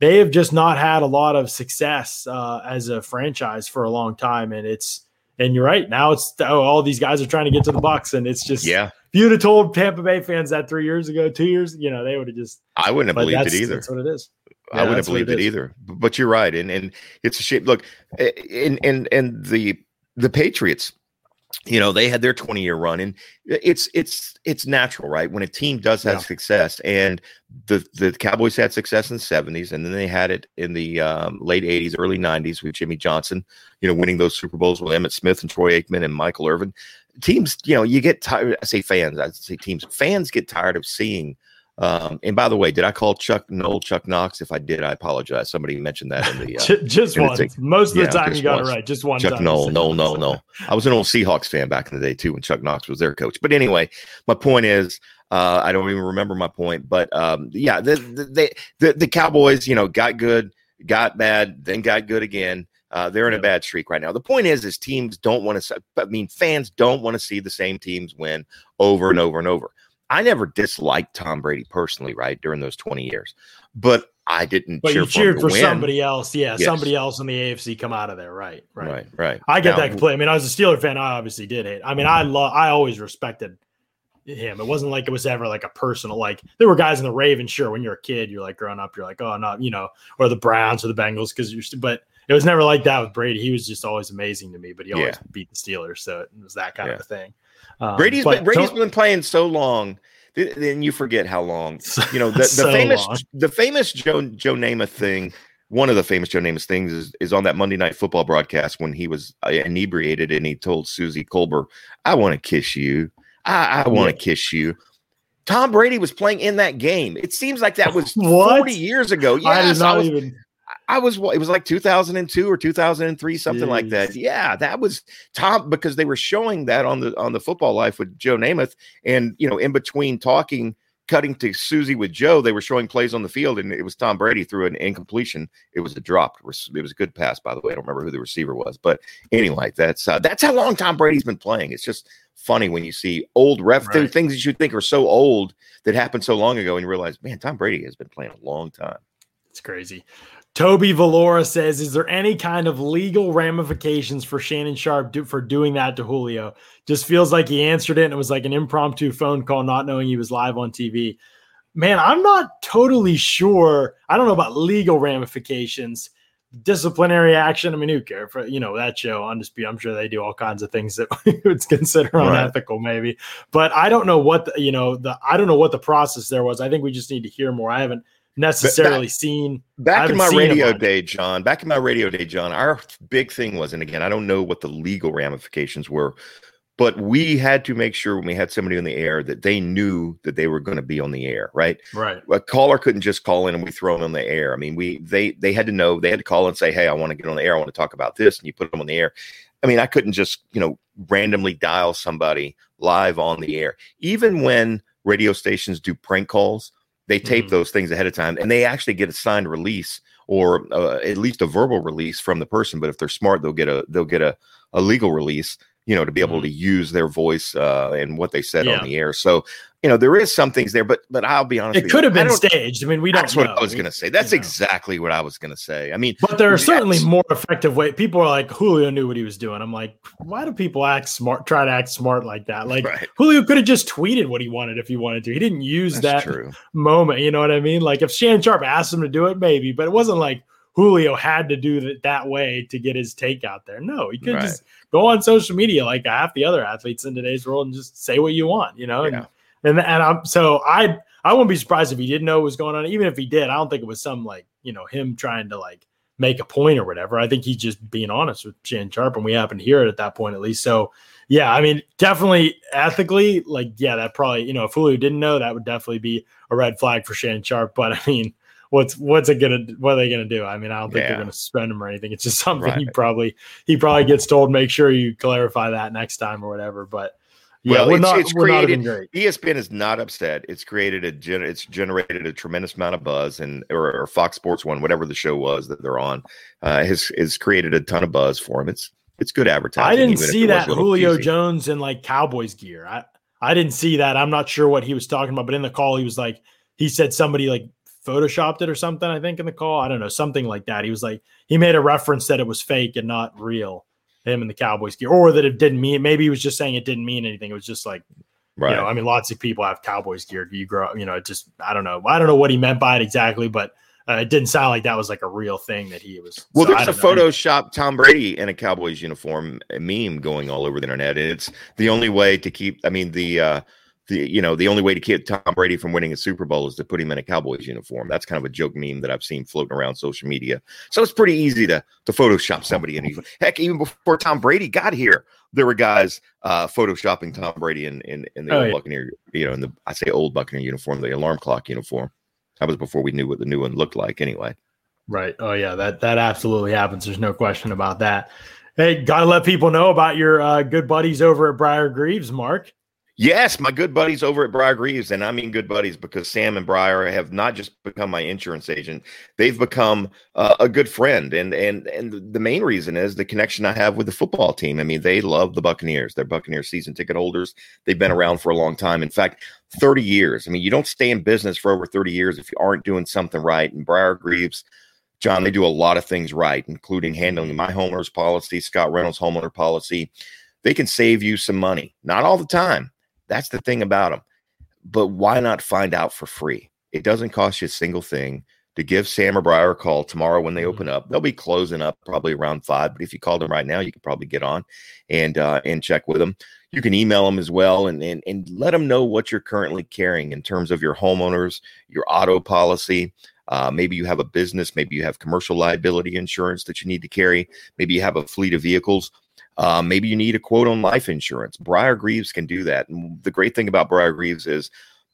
[0.00, 3.90] they have just not had a lot of success uh, as a franchise for a
[3.90, 4.52] long time.
[4.52, 5.06] And it's,
[5.38, 5.88] and you're right.
[5.88, 8.44] Now it's oh, all these guys are trying to get to the Bucs, and it's
[8.44, 8.86] just yeah.
[9.12, 12.04] If you'd have told Tampa Bay fans that three years ago, two years, you know,
[12.04, 12.62] they would have just.
[12.76, 13.74] I wouldn't have believed it either.
[13.74, 14.30] That's what it is.
[14.72, 15.74] Yeah, I wouldn't have believed it, it either.
[15.86, 16.92] But you're right, and and
[17.22, 17.64] it's a shame.
[17.64, 17.84] Look,
[18.18, 19.78] and and and the
[20.16, 20.92] the Patriots
[21.64, 23.14] you know they had their 20 year run and
[23.46, 26.20] it's it's it's natural right when a team does have yeah.
[26.20, 27.20] success and
[27.66, 31.00] the the cowboys had success in the 70s and then they had it in the
[31.00, 33.44] um, late 80s early 90s with jimmy johnson
[33.80, 36.74] you know winning those super bowls with emmitt smith and troy aikman and michael irvin
[37.22, 40.76] teams you know you get tired i say fans i say teams fans get tired
[40.76, 41.36] of seeing
[41.78, 44.40] um, and by the way, did I call Chuck Noll Chuck Knox?
[44.40, 45.50] If I did, I apologize.
[45.50, 47.58] Somebody mentioned that in the uh, just once.
[47.58, 48.68] Most of the time, you got once.
[48.68, 48.86] it right.
[48.86, 49.20] Just one.
[49.20, 50.38] Chuck time Noll, no, no, no.
[50.68, 52.98] I was an old Seahawks fan back in the day too when Chuck Knox was
[52.98, 53.38] their coach.
[53.42, 53.90] But anyway,
[54.26, 55.00] my point is,
[55.30, 56.88] uh, I don't even remember my point.
[56.88, 60.52] But um, yeah, the, the, the the Cowboys, you know, got good,
[60.86, 62.66] got bad, then got good again.
[62.90, 64.12] Uh, they're in a bad streak right now.
[64.12, 65.82] The point is, is teams don't want to.
[65.98, 68.46] I mean, fans don't want to see the same teams win
[68.78, 69.72] over and over and over.
[70.10, 73.34] I never disliked Tom Brady personally, right, during those 20 years,
[73.74, 74.80] but I didn't.
[74.80, 76.64] But cheer you cheered for, for somebody else, yeah, yes.
[76.64, 79.06] somebody else in the AFC come out of there, right, right, right.
[79.16, 79.40] right.
[79.48, 80.14] I get now, that completely.
[80.14, 80.96] I mean, I was a Steeler fan.
[80.96, 81.82] I obviously did hate.
[81.84, 82.32] I mean, I mm-hmm.
[82.32, 82.52] love.
[82.52, 83.56] I always respected
[84.24, 84.60] him.
[84.60, 86.16] It wasn't like it was ever like a personal.
[86.16, 87.50] Like there were guys in the Ravens.
[87.50, 89.88] Sure, when you're a kid, you're like growing up, you're like, oh, not you know,
[90.18, 91.62] or the Browns or the Bengals because you're.
[91.80, 93.40] But it was never like that with Brady.
[93.40, 94.72] He was just always amazing to me.
[94.72, 95.28] But he always yeah.
[95.30, 96.94] beat the Steelers, so it was that kind yeah.
[96.94, 97.32] of a thing.
[97.80, 99.98] Um, Brady's been, Brady's been playing so long
[100.36, 101.80] then you forget how long.
[102.12, 103.18] You know the, the so famous long.
[103.32, 105.32] the famous Joe Joe Namath thing.
[105.68, 108.78] One of the famous Joe Namath things is, is on that Monday Night Football broadcast
[108.78, 111.64] when he was uh, inebriated and he told Suzy Kolber,
[112.04, 113.10] "I want to kiss you.
[113.44, 114.32] I, I want to yeah.
[114.32, 114.76] kiss you."
[115.46, 117.16] Tom Brady was playing in that game.
[117.16, 118.58] It seems like that was what?
[118.58, 119.36] 40 years ago.
[119.36, 120.36] Yes, I did not I was, even
[120.88, 123.68] I was it was like 2002 or 2003 something Jeez.
[123.68, 124.16] like that.
[124.16, 125.02] Yeah, that was
[125.34, 128.74] Tom because they were showing that on the on the football life with Joe Namath
[129.04, 130.74] and you know in between talking
[131.08, 133.94] cutting to Suzy with Joe, they were showing plays on the field, and it was
[133.94, 135.48] Tom Brady threw an incompletion.
[135.72, 136.36] It was a drop.
[136.40, 137.72] It was, a good pass, by the way.
[137.72, 139.00] I don't remember who the receiver was, but
[139.32, 141.72] anyway, that's uh, that's how long Tom Brady's been playing.
[141.72, 144.10] It's just funny when you see old ref right.
[144.10, 145.54] things that you think are so old
[145.84, 148.44] that happened so long ago, and you realize, man, Tom Brady has been playing a
[148.44, 148.98] long time.
[149.50, 150.04] It's crazy.
[150.56, 155.42] Toby Valora says, "Is there any kind of legal ramifications for Shannon Sharpe do, for
[155.42, 156.54] doing that to Julio?
[156.86, 159.84] Just feels like he answered it and it was like an impromptu phone call, not
[159.84, 161.18] knowing he was live on TV."
[161.74, 163.96] Man, I'm not totally sure.
[164.08, 166.08] I don't know about legal ramifications,
[166.62, 167.74] disciplinary action.
[167.74, 169.68] I mean, who cares for you know that show Undisputed?
[169.68, 173.18] I'm sure they do all kinds of things that we would consider unethical, maybe.
[173.50, 176.30] But I don't know what the, you know the I don't know what the process
[176.30, 176.62] there was.
[176.62, 177.70] I think we just need to hear more.
[177.70, 178.04] I haven't
[178.36, 179.62] necessarily back, seen.
[179.78, 181.42] Back in my radio day, John.
[181.42, 182.52] Back in my radio day, John.
[182.52, 186.14] Our big thing was, and again, I don't know what the legal ramifications were,
[186.78, 189.60] but we had to make sure when we had somebody on the air that they
[189.60, 191.80] knew that they were going to be on the air, right?
[191.94, 192.22] Right.
[192.30, 194.52] A caller couldn't just call in and we throw them on the air.
[194.52, 196.86] I mean, we they they had to know they had to call and say, "Hey,
[196.86, 197.54] I want to get on the air.
[197.54, 199.12] I want to talk about this," and you put them on the air.
[199.62, 200.78] I mean, I couldn't just you know
[201.08, 206.72] randomly dial somebody live on the air, even when radio stations do prank calls
[207.08, 207.50] they tape mm-hmm.
[207.50, 211.16] those things ahead of time and they actually get a signed release or uh, at
[211.16, 212.80] least a verbal release from the person.
[212.80, 214.36] But if they're smart, they'll get a they'll get a,
[214.72, 216.46] a legal release, you know, to be able mm-hmm.
[216.46, 218.78] to use their voice uh, and what they said yeah.
[218.78, 219.12] on the air.
[219.12, 219.44] So
[219.86, 221.78] you know, there is some things there, but but I'll be honest.
[221.86, 222.82] It could have been staged.
[222.82, 223.22] I mean, we don't.
[223.22, 223.46] That's what.
[223.46, 224.08] I was going to say.
[224.08, 224.40] That's you know.
[224.40, 225.92] exactly what I was going to say.
[225.92, 227.92] I mean, but there are certainly more effective way.
[227.92, 229.62] People are like Julio knew what he was doing.
[229.62, 231.46] I'm like, why do people act smart?
[231.46, 232.66] Try to act smart like that.
[232.66, 233.06] Like Right.
[233.16, 235.32] Julio could have just tweeted what he wanted if he wanted to.
[235.32, 236.50] He didn't use that's that true.
[236.72, 237.20] moment.
[237.20, 237.80] You know what I mean?
[237.80, 240.42] Like if Shannon Sharpe asked him to do it, maybe, but it wasn't like
[240.74, 243.80] Julio had to do it that way to get his take out there.
[243.80, 244.42] No, he could Right.
[244.42, 248.02] just go on social media like half the other athletes in today's world and just
[248.04, 248.76] say what you want.
[248.76, 249.16] You know, Yeah.
[249.18, 249.26] and
[249.64, 252.56] and and I'm so I I wouldn't be surprised if he didn't know what was
[252.56, 252.86] going on.
[252.86, 255.48] Even if he did, I don't think it was some like you know him trying
[255.50, 255.86] to like
[256.18, 257.18] make a point or whatever.
[257.18, 259.88] I think he's just being honest with Shannon Sharpe, and we happen to hear it
[259.88, 260.62] at that point at least.
[260.62, 260.92] So
[261.28, 265.38] yeah, I mean, definitely ethically, like yeah, that probably you know if Julio didn't know,
[265.38, 267.74] that would definitely be a red flag for Shannon Sharpe.
[267.74, 268.34] But I mean.
[268.70, 270.44] What's what's it gonna what are they gonna do?
[270.44, 271.10] I mean, I don't think Yeah.
[271.10, 272.10] they're gonna suspend him or anything.
[272.10, 274.50] It's just something he probably he probably gets told.
[274.50, 276.84] Make sure you clarify that next time or whatever.
[276.84, 277.12] But
[277.66, 279.24] yeah, Well, would it's- not, it's would not have been created- great.
[279.24, 280.44] ESPN is not upset.
[280.48, 284.36] It's created a gen- it's generated a tremendous amount of buzz, and or, or Fox
[284.36, 286.22] Sports One, whatever the show was that they're on,
[286.62, 288.68] uh, has has created a ton of buzz for him.
[288.68, 289.90] It's it's good advertising.
[289.92, 291.22] I didn't see that Julio cheesy.
[291.24, 292.86] Jones in like Cowboys gear.
[292.86, 293.04] I
[293.42, 294.16] I didn't see that.
[294.16, 296.40] I'm not sure what he was talking about, but in the call he was like
[296.76, 297.64] he said somebody like
[298.06, 299.08] photoshopped it or something.
[299.08, 300.84] I think in the call, I don't know, something like that.
[300.84, 303.85] He was like he made a reference that it was fake and not real.
[304.26, 306.02] Him in the Cowboys gear, or that it didn't mean.
[306.02, 307.50] Maybe he was just saying it didn't mean anything.
[307.50, 308.02] It was just like
[308.56, 308.70] right.
[308.70, 308.86] you know.
[308.86, 310.48] I mean, lots of people have Cowboys gear.
[310.50, 312.02] You grow, you know, it just I don't know.
[312.06, 313.72] I don't know what he meant by it exactly, but
[314.08, 316.46] uh, it didn't sound like that was like a real thing that he was.
[316.52, 316.92] Well, so there's a.
[316.92, 321.18] Photoshop Tom Brady in a Cowboys uniform meme going all over the internet.
[321.18, 322.80] And it's the only way to keep.
[322.84, 323.60] I mean, the uh,
[324.08, 326.66] the you know the only way to keep Tom Brady from winning a Super Bowl
[326.66, 328.08] is to put him in a Cowboys uniform.
[328.08, 330.62] That's kind of a joke meme that I've seen floating around social media.
[330.90, 332.98] So it's pretty easy to to Photoshop somebody.
[332.98, 337.86] And heck, even before Tom Brady got here, there were guys uh, photoshopping Tom Brady
[337.86, 338.72] in in, in the Oh, old yeah.
[338.72, 339.10] Buccaneer.
[339.32, 342.10] You know, in the I say old Buccaneer uniform, the alarm clock uniform.
[342.60, 344.20] That was before we knew what the new one looked like.
[344.20, 344.56] Anyway.
[345.08, 345.36] Right.
[345.38, 347.04] Oh yeah, that that absolutely happens.
[347.04, 348.30] There's no question about that.
[348.76, 352.72] Hey, gotta let people know about your uh, good buddies over at Briar Greaves, Mark.
[353.18, 356.54] Yes, my good buddies over at Briar Greaves, and I mean good buddies because Sam
[356.58, 359.04] and Briar have not just become my insurance agent;
[359.38, 361.32] they've become uh, a good friend.
[361.32, 364.78] And and and the main reason is the connection I have with the football team.
[364.78, 367.54] I mean, they love the Buccaneers; they're Buccaneer season ticket holders.
[367.86, 369.02] They've been around for a long time.
[369.02, 369.42] In fact,
[369.80, 370.46] thirty years.
[370.46, 373.06] I mean, you don't stay in business for over thirty years if you aren't doing
[373.06, 373.72] something right.
[373.72, 374.62] And Briar Greaves.
[375.20, 379.18] John, they do a lot of things right, including handling my homeowner's policy, Scott Reynolds'
[379.18, 380.10] homeowner policy.
[380.62, 382.90] They can save you some money, not all the time.
[383.28, 384.20] That's the thing about them.
[384.84, 386.70] But why not find out for free?
[386.92, 388.44] It doesn't cost you a single thing
[388.76, 390.66] to give Sam or Briar a call tomorrow when they Mhm.
[390.66, 391.08] open up.
[391.08, 393.90] They'll be closing up probably around five, but if you called them right now, you
[393.90, 394.64] could probably get on
[395.08, 396.36] and uh, and check with them.
[396.72, 399.82] You can email them as well and, and and let them know what you're currently
[399.82, 403.14] carrying in terms of your homeowners, your auto policy.
[403.48, 407.00] Uh, maybe you have a business, maybe you have commercial liability insurance that you need
[407.02, 407.48] to carry.
[407.78, 409.10] Maybe you have a fleet of vehicles.
[409.58, 411.56] Uh, maybe you need a quote on life insurance.
[411.56, 412.88] Briar Greaves can do that.
[412.88, 414.70] And the great thing about Briar Greaves is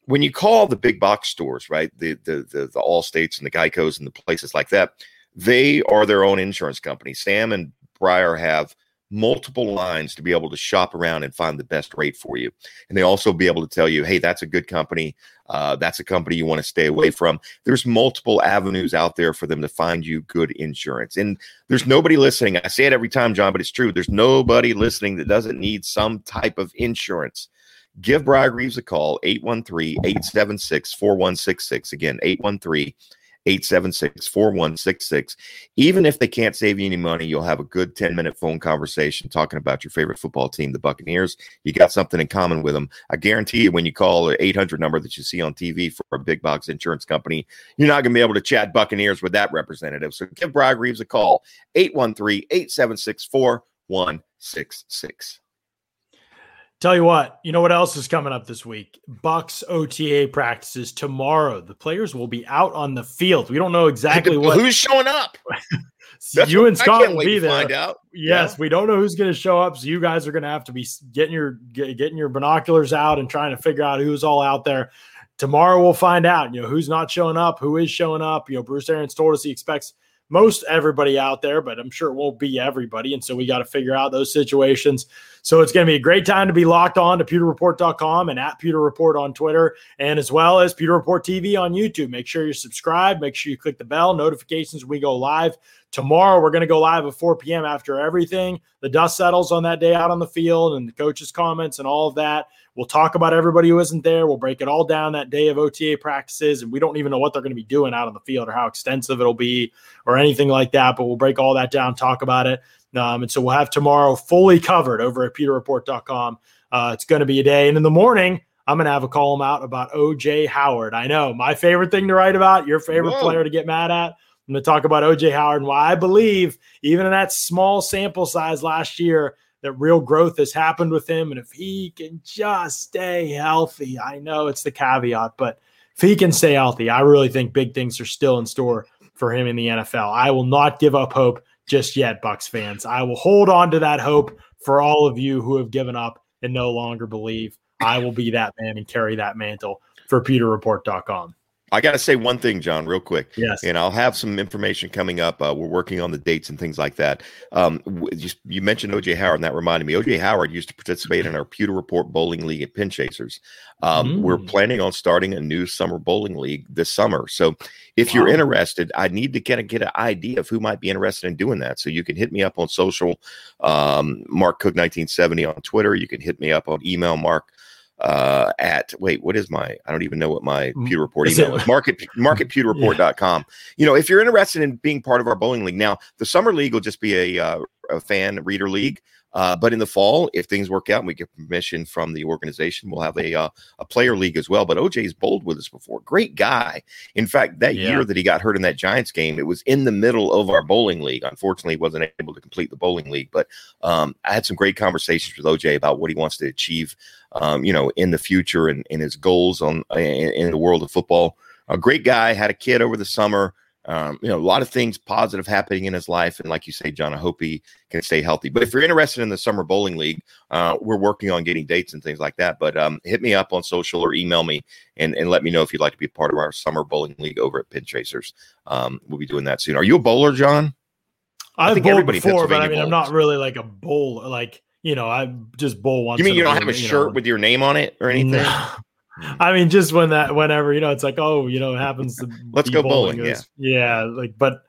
[0.06, 1.96] when you call the big box stores, right?
[1.98, 4.94] The the the, the All States and the Geicos and the places like that,
[5.36, 7.14] they are their own insurance company.
[7.14, 8.74] Sam and Briar have
[9.12, 12.50] multiple lines to be able to shop around and find the best rate for you.
[12.88, 15.14] And they also be able to tell you, hey, that's a good company.
[15.48, 17.38] Uh, that's a company you want to stay away from.
[17.64, 21.18] There's multiple avenues out there for them to find you good insurance.
[21.18, 21.38] And
[21.68, 22.56] there's nobody listening.
[22.56, 23.92] I say it every time, John, but it's true.
[23.92, 27.48] There's nobody listening that doesn't need some type of insurance.
[28.00, 31.92] Give Briar Greaves a call, 813 876 4166.
[31.92, 32.94] Again, 813
[33.46, 35.36] 876 4166.
[35.76, 38.58] Even if they can't save you any money, you'll have a good 10 minute phone
[38.58, 41.36] conversation talking about your favorite football team, the Buccaneers.
[41.64, 42.88] You got something in common with them.
[43.10, 46.04] I guarantee you, when you call the 800 number that you see on TV for
[46.12, 49.32] a big box insurance company, you're not going to be able to chat Buccaneers with
[49.32, 50.14] that representative.
[50.14, 51.42] So give Briar Greaves a call,
[51.74, 55.41] 813 876 4166.
[56.82, 59.00] Tell you what, you know what else is coming up this week?
[59.08, 61.60] Bucs OTA practices tomorrow.
[61.60, 63.50] The players will be out on the field.
[63.50, 65.38] We don't know exactly what Who's showing up?
[66.46, 67.50] You and Scott will be there.
[67.50, 67.98] Find out.
[68.12, 70.48] Yes, we don't know who's going to show up, so you guys are going to
[70.48, 73.98] have to be getting your get, getting your binoculars out and trying to figure out
[73.98, 74.92] who's all out there.
[75.38, 76.54] Tomorrow we'll find out.
[76.54, 78.48] You know who's not showing up, who is showing up.
[78.48, 79.94] You know Bruce Arians told us he expects
[80.32, 83.58] most everybody out there, but I'm sure it won't be everybody, and so we got
[83.58, 85.04] to figure out those situations.
[85.42, 88.38] So it's going to be a great time to be locked on to pewterreport.com and
[88.38, 92.08] at Pewter Report on Twitter, and as well as Pewter Report TV on YouTube.
[92.08, 93.20] Make sure you're subscribed.
[93.20, 95.58] Make sure you click the bell notifications we go live
[95.92, 97.64] tomorrow we're going to go live at 4 p.m.
[97.64, 98.60] after everything.
[98.80, 101.86] The dust settles on that day out on the field and the coaches' comments and
[101.86, 102.46] all of that.
[102.74, 104.26] We'll talk about everybody who isn't there.
[104.26, 106.62] We'll break it all down that day of OTA practices.
[106.62, 108.48] And we don't even know what they're going to be doing out on the field
[108.48, 109.72] or how extensive it'll be
[110.06, 110.96] or anything like that.
[110.96, 112.62] But we'll break all that down, talk about it.
[112.96, 116.38] Um, and so we'll have tomorrow fully covered over at pewterreport.com.
[116.70, 117.68] Uh, it's going to be a day.
[117.68, 120.94] And in the morning, I'm going to have a column out about OJ Howard.
[120.94, 123.20] I know my favorite thing to write about, your favorite Whoa.
[123.20, 124.14] player to get mad at.
[124.48, 127.82] I'm going to talk about OJ Howard and why I believe, even in that small
[127.82, 131.30] sample size last year, that real growth has happened with him.
[131.30, 135.60] And if he can just stay healthy, I know it's the caveat, but
[135.96, 139.32] if he can stay healthy, I really think big things are still in store for
[139.32, 140.12] him in the NFL.
[140.12, 142.84] I will not give up hope just yet, Bucs fans.
[142.84, 146.22] I will hold on to that hope for all of you who have given up
[146.42, 147.56] and no longer believe.
[147.80, 151.34] I will be that man and carry that mantle for pewterreport.com.
[151.72, 153.32] I got to say one thing, John, real quick.
[153.34, 153.64] Yes.
[153.64, 155.40] And I'll have some information coming up.
[155.40, 157.22] Uh, we're working on the dates and things like that.
[157.52, 159.94] Um, you, you, mentioned OJ Howard, and that reminded me.
[159.94, 163.40] OJ Howard used to participate in our Pewter Report Bowling League at Pinchasers.
[163.82, 164.20] Um, mm.
[164.20, 167.26] We're planning on starting a new summer bowling league this summer.
[167.26, 167.56] So
[167.96, 170.90] if you're interested, I need to kind of get an idea of who might be
[170.90, 171.80] interested in doing that.
[171.80, 173.18] So you can hit me up on social,
[173.60, 175.94] um, Mark Cook 1970 on Twitter.
[175.94, 177.48] You can hit me up on email, Mark
[178.02, 179.76] uh, at wait, what is my?
[179.86, 181.66] I don't even know what my Pewter Report is email is.
[181.66, 183.44] Market marketpewterreport.com.
[183.46, 183.54] Yeah.
[183.76, 186.52] You know, if you're interested in being part of our bowling league, now the summer
[186.52, 189.00] league will just be a, uh, a fan reader league.
[189.34, 192.24] Uh, but in the fall, if things work out and we get permission from the
[192.24, 194.64] organization, we'll have a uh, a player league as well.
[194.64, 196.00] But OJ's bowled with us before.
[196.00, 196.82] Great guy.
[197.14, 197.90] In fact, that yeah.
[197.90, 200.50] year that he got hurt in that Giants game, it was in the middle of
[200.50, 201.24] our bowling league.
[201.24, 203.30] Unfortunately, he wasn't able to complete the bowling league.
[203.32, 203.48] But
[203.82, 206.94] um, I had some great conversations with OJ about what he wants to achieve,
[207.32, 210.82] um, you know, in the future and, and his goals on in, in the world
[210.82, 211.36] of football.
[211.68, 212.34] A great guy.
[212.34, 213.54] Had a kid over the summer
[213.86, 216.38] um, you know, a lot of things positive happening in his life.
[216.38, 218.48] And like you say, John, I hope he can stay healthy.
[218.48, 221.92] But if you're interested in the summer bowling league, uh, we're working on getting dates
[221.92, 222.58] and things like that.
[222.58, 224.62] But um, hit me up on social or email me
[224.96, 226.84] and, and let me know if you'd like to be a part of our summer
[226.84, 228.32] bowling league over at Pinchasers.
[228.66, 229.76] Um, we'll be doing that soon.
[229.76, 230.74] Are you a bowler, John?
[231.58, 232.84] I've bowled before, but I mean, bowls.
[232.84, 234.22] I'm not really like a bowl.
[234.26, 236.18] Like, you know, I just bowl once.
[236.18, 237.14] You mean you don't have a shirt know.
[237.14, 238.32] with your name on it or anything?
[238.32, 238.68] No.
[239.20, 242.16] I mean, just when that, whenever you know, it's like, oh, you know, it happens.
[242.16, 243.18] To Let's go bowling.
[243.18, 244.02] Goes, yeah, yeah.
[244.04, 244.62] Like, but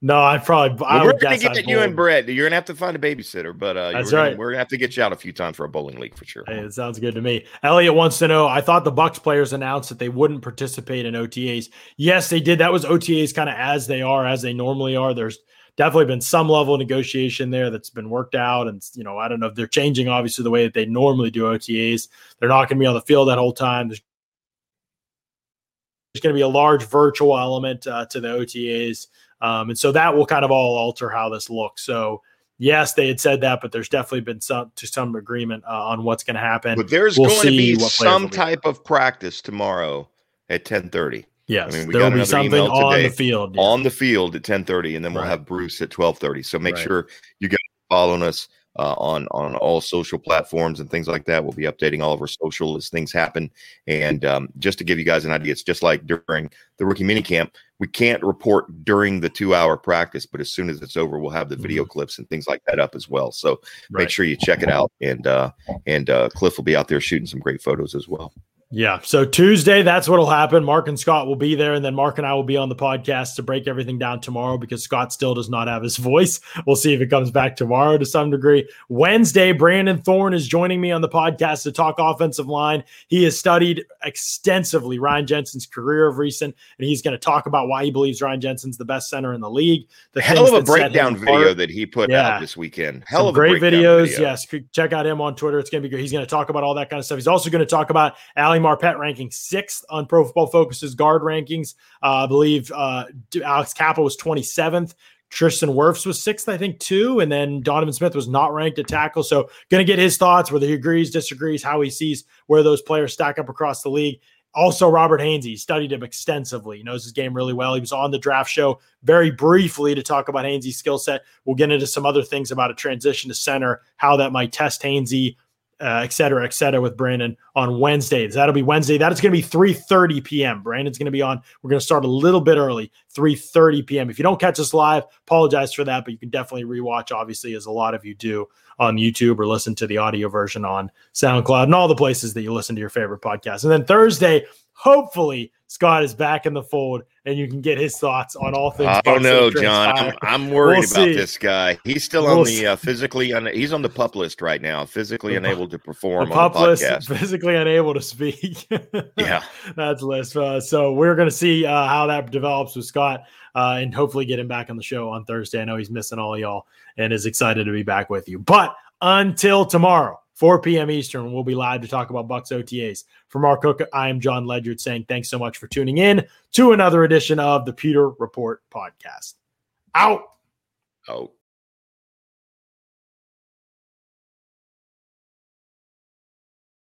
[0.00, 0.76] no, I probably.
[0.78, 2.28] Well, I we're gonna get you and Brett.
[2.28, 4.24] You're gonna have to find a babysitter, but uh, that's we're right.
[4.26, 6.16] Gonna, we're gonna have to get you out a few times for a bowling league
[6.16, 6.44] for sure.
[6.46, 7.46] Hey, it sounds good to me.
[7.64, 8.46] Elliot wants to know.
[8.46, 11.68] I thought the Bucs players announced that they wouldn't participate in OTAs.
[11.96, 12.60] Yes, they did.
[12.60, 15.14] That was OTAs kind of as they are, as they normally are.
[15.14, 15.38] There's
[15.78, 18.66] definitely been some level of negotiation there that's been worked out.
[18.66, 21.30] And, you know, I don't know if they're changing, obviously, the way that they normally
[21.30, 22.08] do OTAs.
[22.38, 23.88] They're not going to be on the field that whole time.
[23.88, 24.02] There's
[26.12, 29.06] there's going to be a large virtual element uh, to the OTAs.
[29.40, 31.82] Um, and so that will kind of all alter how this looks.
[31.82, 32.22] So,
[32.56, 36.02] yes, they had said that, but there's definitely been some to some agreement uh, on
[36.02, 36.76] what's going to happen.
[36.76, 40.08] But there's we'll going to be some type of practice tomorrow
[40.48, 41.26] at 10:30.
[41.48, 43.56] Yes, I mean, there will be something on the field.
[43.56, 43.62] Yeah.
[43.62, 45.30] On the field at 10:30, and then we'll right.
[45.30, 46.44] have Bruce at 12:30.
[46.44, 46.84] So make right.
[46.84, 47.08] sure
[47.40, 47.56] you guys
[47.88, 51.42] following us uh, on on all social platforms and things like that.
[51.42, 53.50] We'll be updating all of our social as things happen.
[53.86, 57.04] And um, just to give you guys an idea, it's just like during the rookie
[57.04, 57.50] minicamp.
[57.78, 61.30] We can't report during the two hour practice, but as soon as it's over, we'll
[61.30, 61.92] have the video mm-hmm.
[61.92, 63.32] clips and things like that up as well.
[63.32, 64.02] So right.
[64.02, 64.92] make sure you check it out.
[65.00, 65.52] And uh,
[65.86, 68.34] and uh, Cliff will be out there shooting some great photos as well.
[68.70, 69.00] Yeah.
[69.02, 70.62] So Tuesday, that's what'll happen.
[70.62, 72.76] Mark and Scott will be there, and then Mark and I will be on the
[72.76, 76.38] podcast to break everything down tomorrow because Scott still does not have his voice.
[76.66, 78.68] We'll see if it comes back tomorrow to some degree.
[78.90, 82.84] Wednesday, Brandon Thorn is joining me on the podcast to talk offensive line.
[83.08, 87.68] He has studied extensively Ryan Jensen's career of recent, and he's going to talk about
[87.68, 89.88] why he believes Ryan Jensen's the best center in the league.
[90.12, 92.34] The hell of a breakdown video that he put yeah.
[92.34, 93.04] out this weekend.
[93.06, 94.08] Hell some of great videos.
[94.08, 94.20] Video.
[94.20, 95.58] Yes, check out him on Twitter.
[95.58, 96.00] It's going to be good.
[96.00, 97.16] He's going to talk about all that kind of stuff.
[97.16, 100.94] He's also going to talk about Ali Ali Marpet ranking sixth on Pro Football Focus's
[100.94, 101.74] guard rankings.
[102.02, 103.04] Uh, I believe uh,
[103.44, 104.94] Alex Cappa was 27th.
[105.30, 107.20] Tristan Wirfs was sixth, I think, too.
[107.20, 109.22] And then Donovan Smith was not ranked at tackle.
[109.22, 112.80] So, going to get his thoughts, whether he agrees, disagrees, how he sees where those
[112.80, 114.20] players stack up across the league.
[114.54, 116.78] Also, Robert Hainsey studied him extensively.
[116.78, 117.74] He knows his game really well.
[117.74, 121.20] He was on the draft show very briefly to talk about Hainsey's skill set.
[121.44, 124.82] We'll get into some other things about a transition to center, how that might test
[124.82, 125.36] Hainsey,
[125.80, 128.34] uh, et cetera, et cetera, with Brandon on Wednesdays.
[128.34, 128.98] That'll be Wednesday.
[128.98, 130.62] That is going to be 3:30 p.m.
[130.62, 131.40] Brandon's going to be on.
[131.62, 134.10] We're going to start a little bit early, 3:30 p.m.
[134.10, 137.54] If you don't catch us live, apologize for that, but you can definitely rewatch, obviously,
[137.54, 138.46] as a lot of you do
[138.78, 142.42] on YouTube or listen to the audio version on SoundCloud and all the places that
[142.42, 143.64] you listen to your favorite podcast.
[143.64, 147.98] And then Thursday, hopefully, Scott is back in the fold and you can get his
[147.98, 148.88] thoughts on all things.
[148.88, 149.96] I don't know, John.
[149.96, 151.78] I'm, I'm, worried we'll about this guy.
[151.84, 154.84] He's still we'll on the uh, physically un- he's on the pup list right now,
[154.84, 156.28] physically the, unable to perform.
[156.28, 158.66] The pup list, physically unable to speak.
[159.16, 159.42] yeah,
[159.76, 160.36] that's list.
[160.36, 163.24] Uh, so we're going to see uh, how that develops with Scott,
[163.54, 165.60] uh, and hopefully get him back on the show on Thursday.
[165.60, 166.66] I know he's missing all y'all
[166.96, 168.38] and is excited to be back with you.
[168.38, 170.18] But until tomorrow.
[170.38, 170.88] 4 p.m.
[170.88, 171.32] Eastern.
[171.32, 173.02] We'll be live to talk about Bucs OTAs.
[173.26, 176.70] For Mark Cook, I am John Ledyard saying thanks so much for tuning in to
[176.70, 179.34] another edition of the Pewter Report podcast.
[179.96, 180.22] Out.
[181.08, 181.32] Out.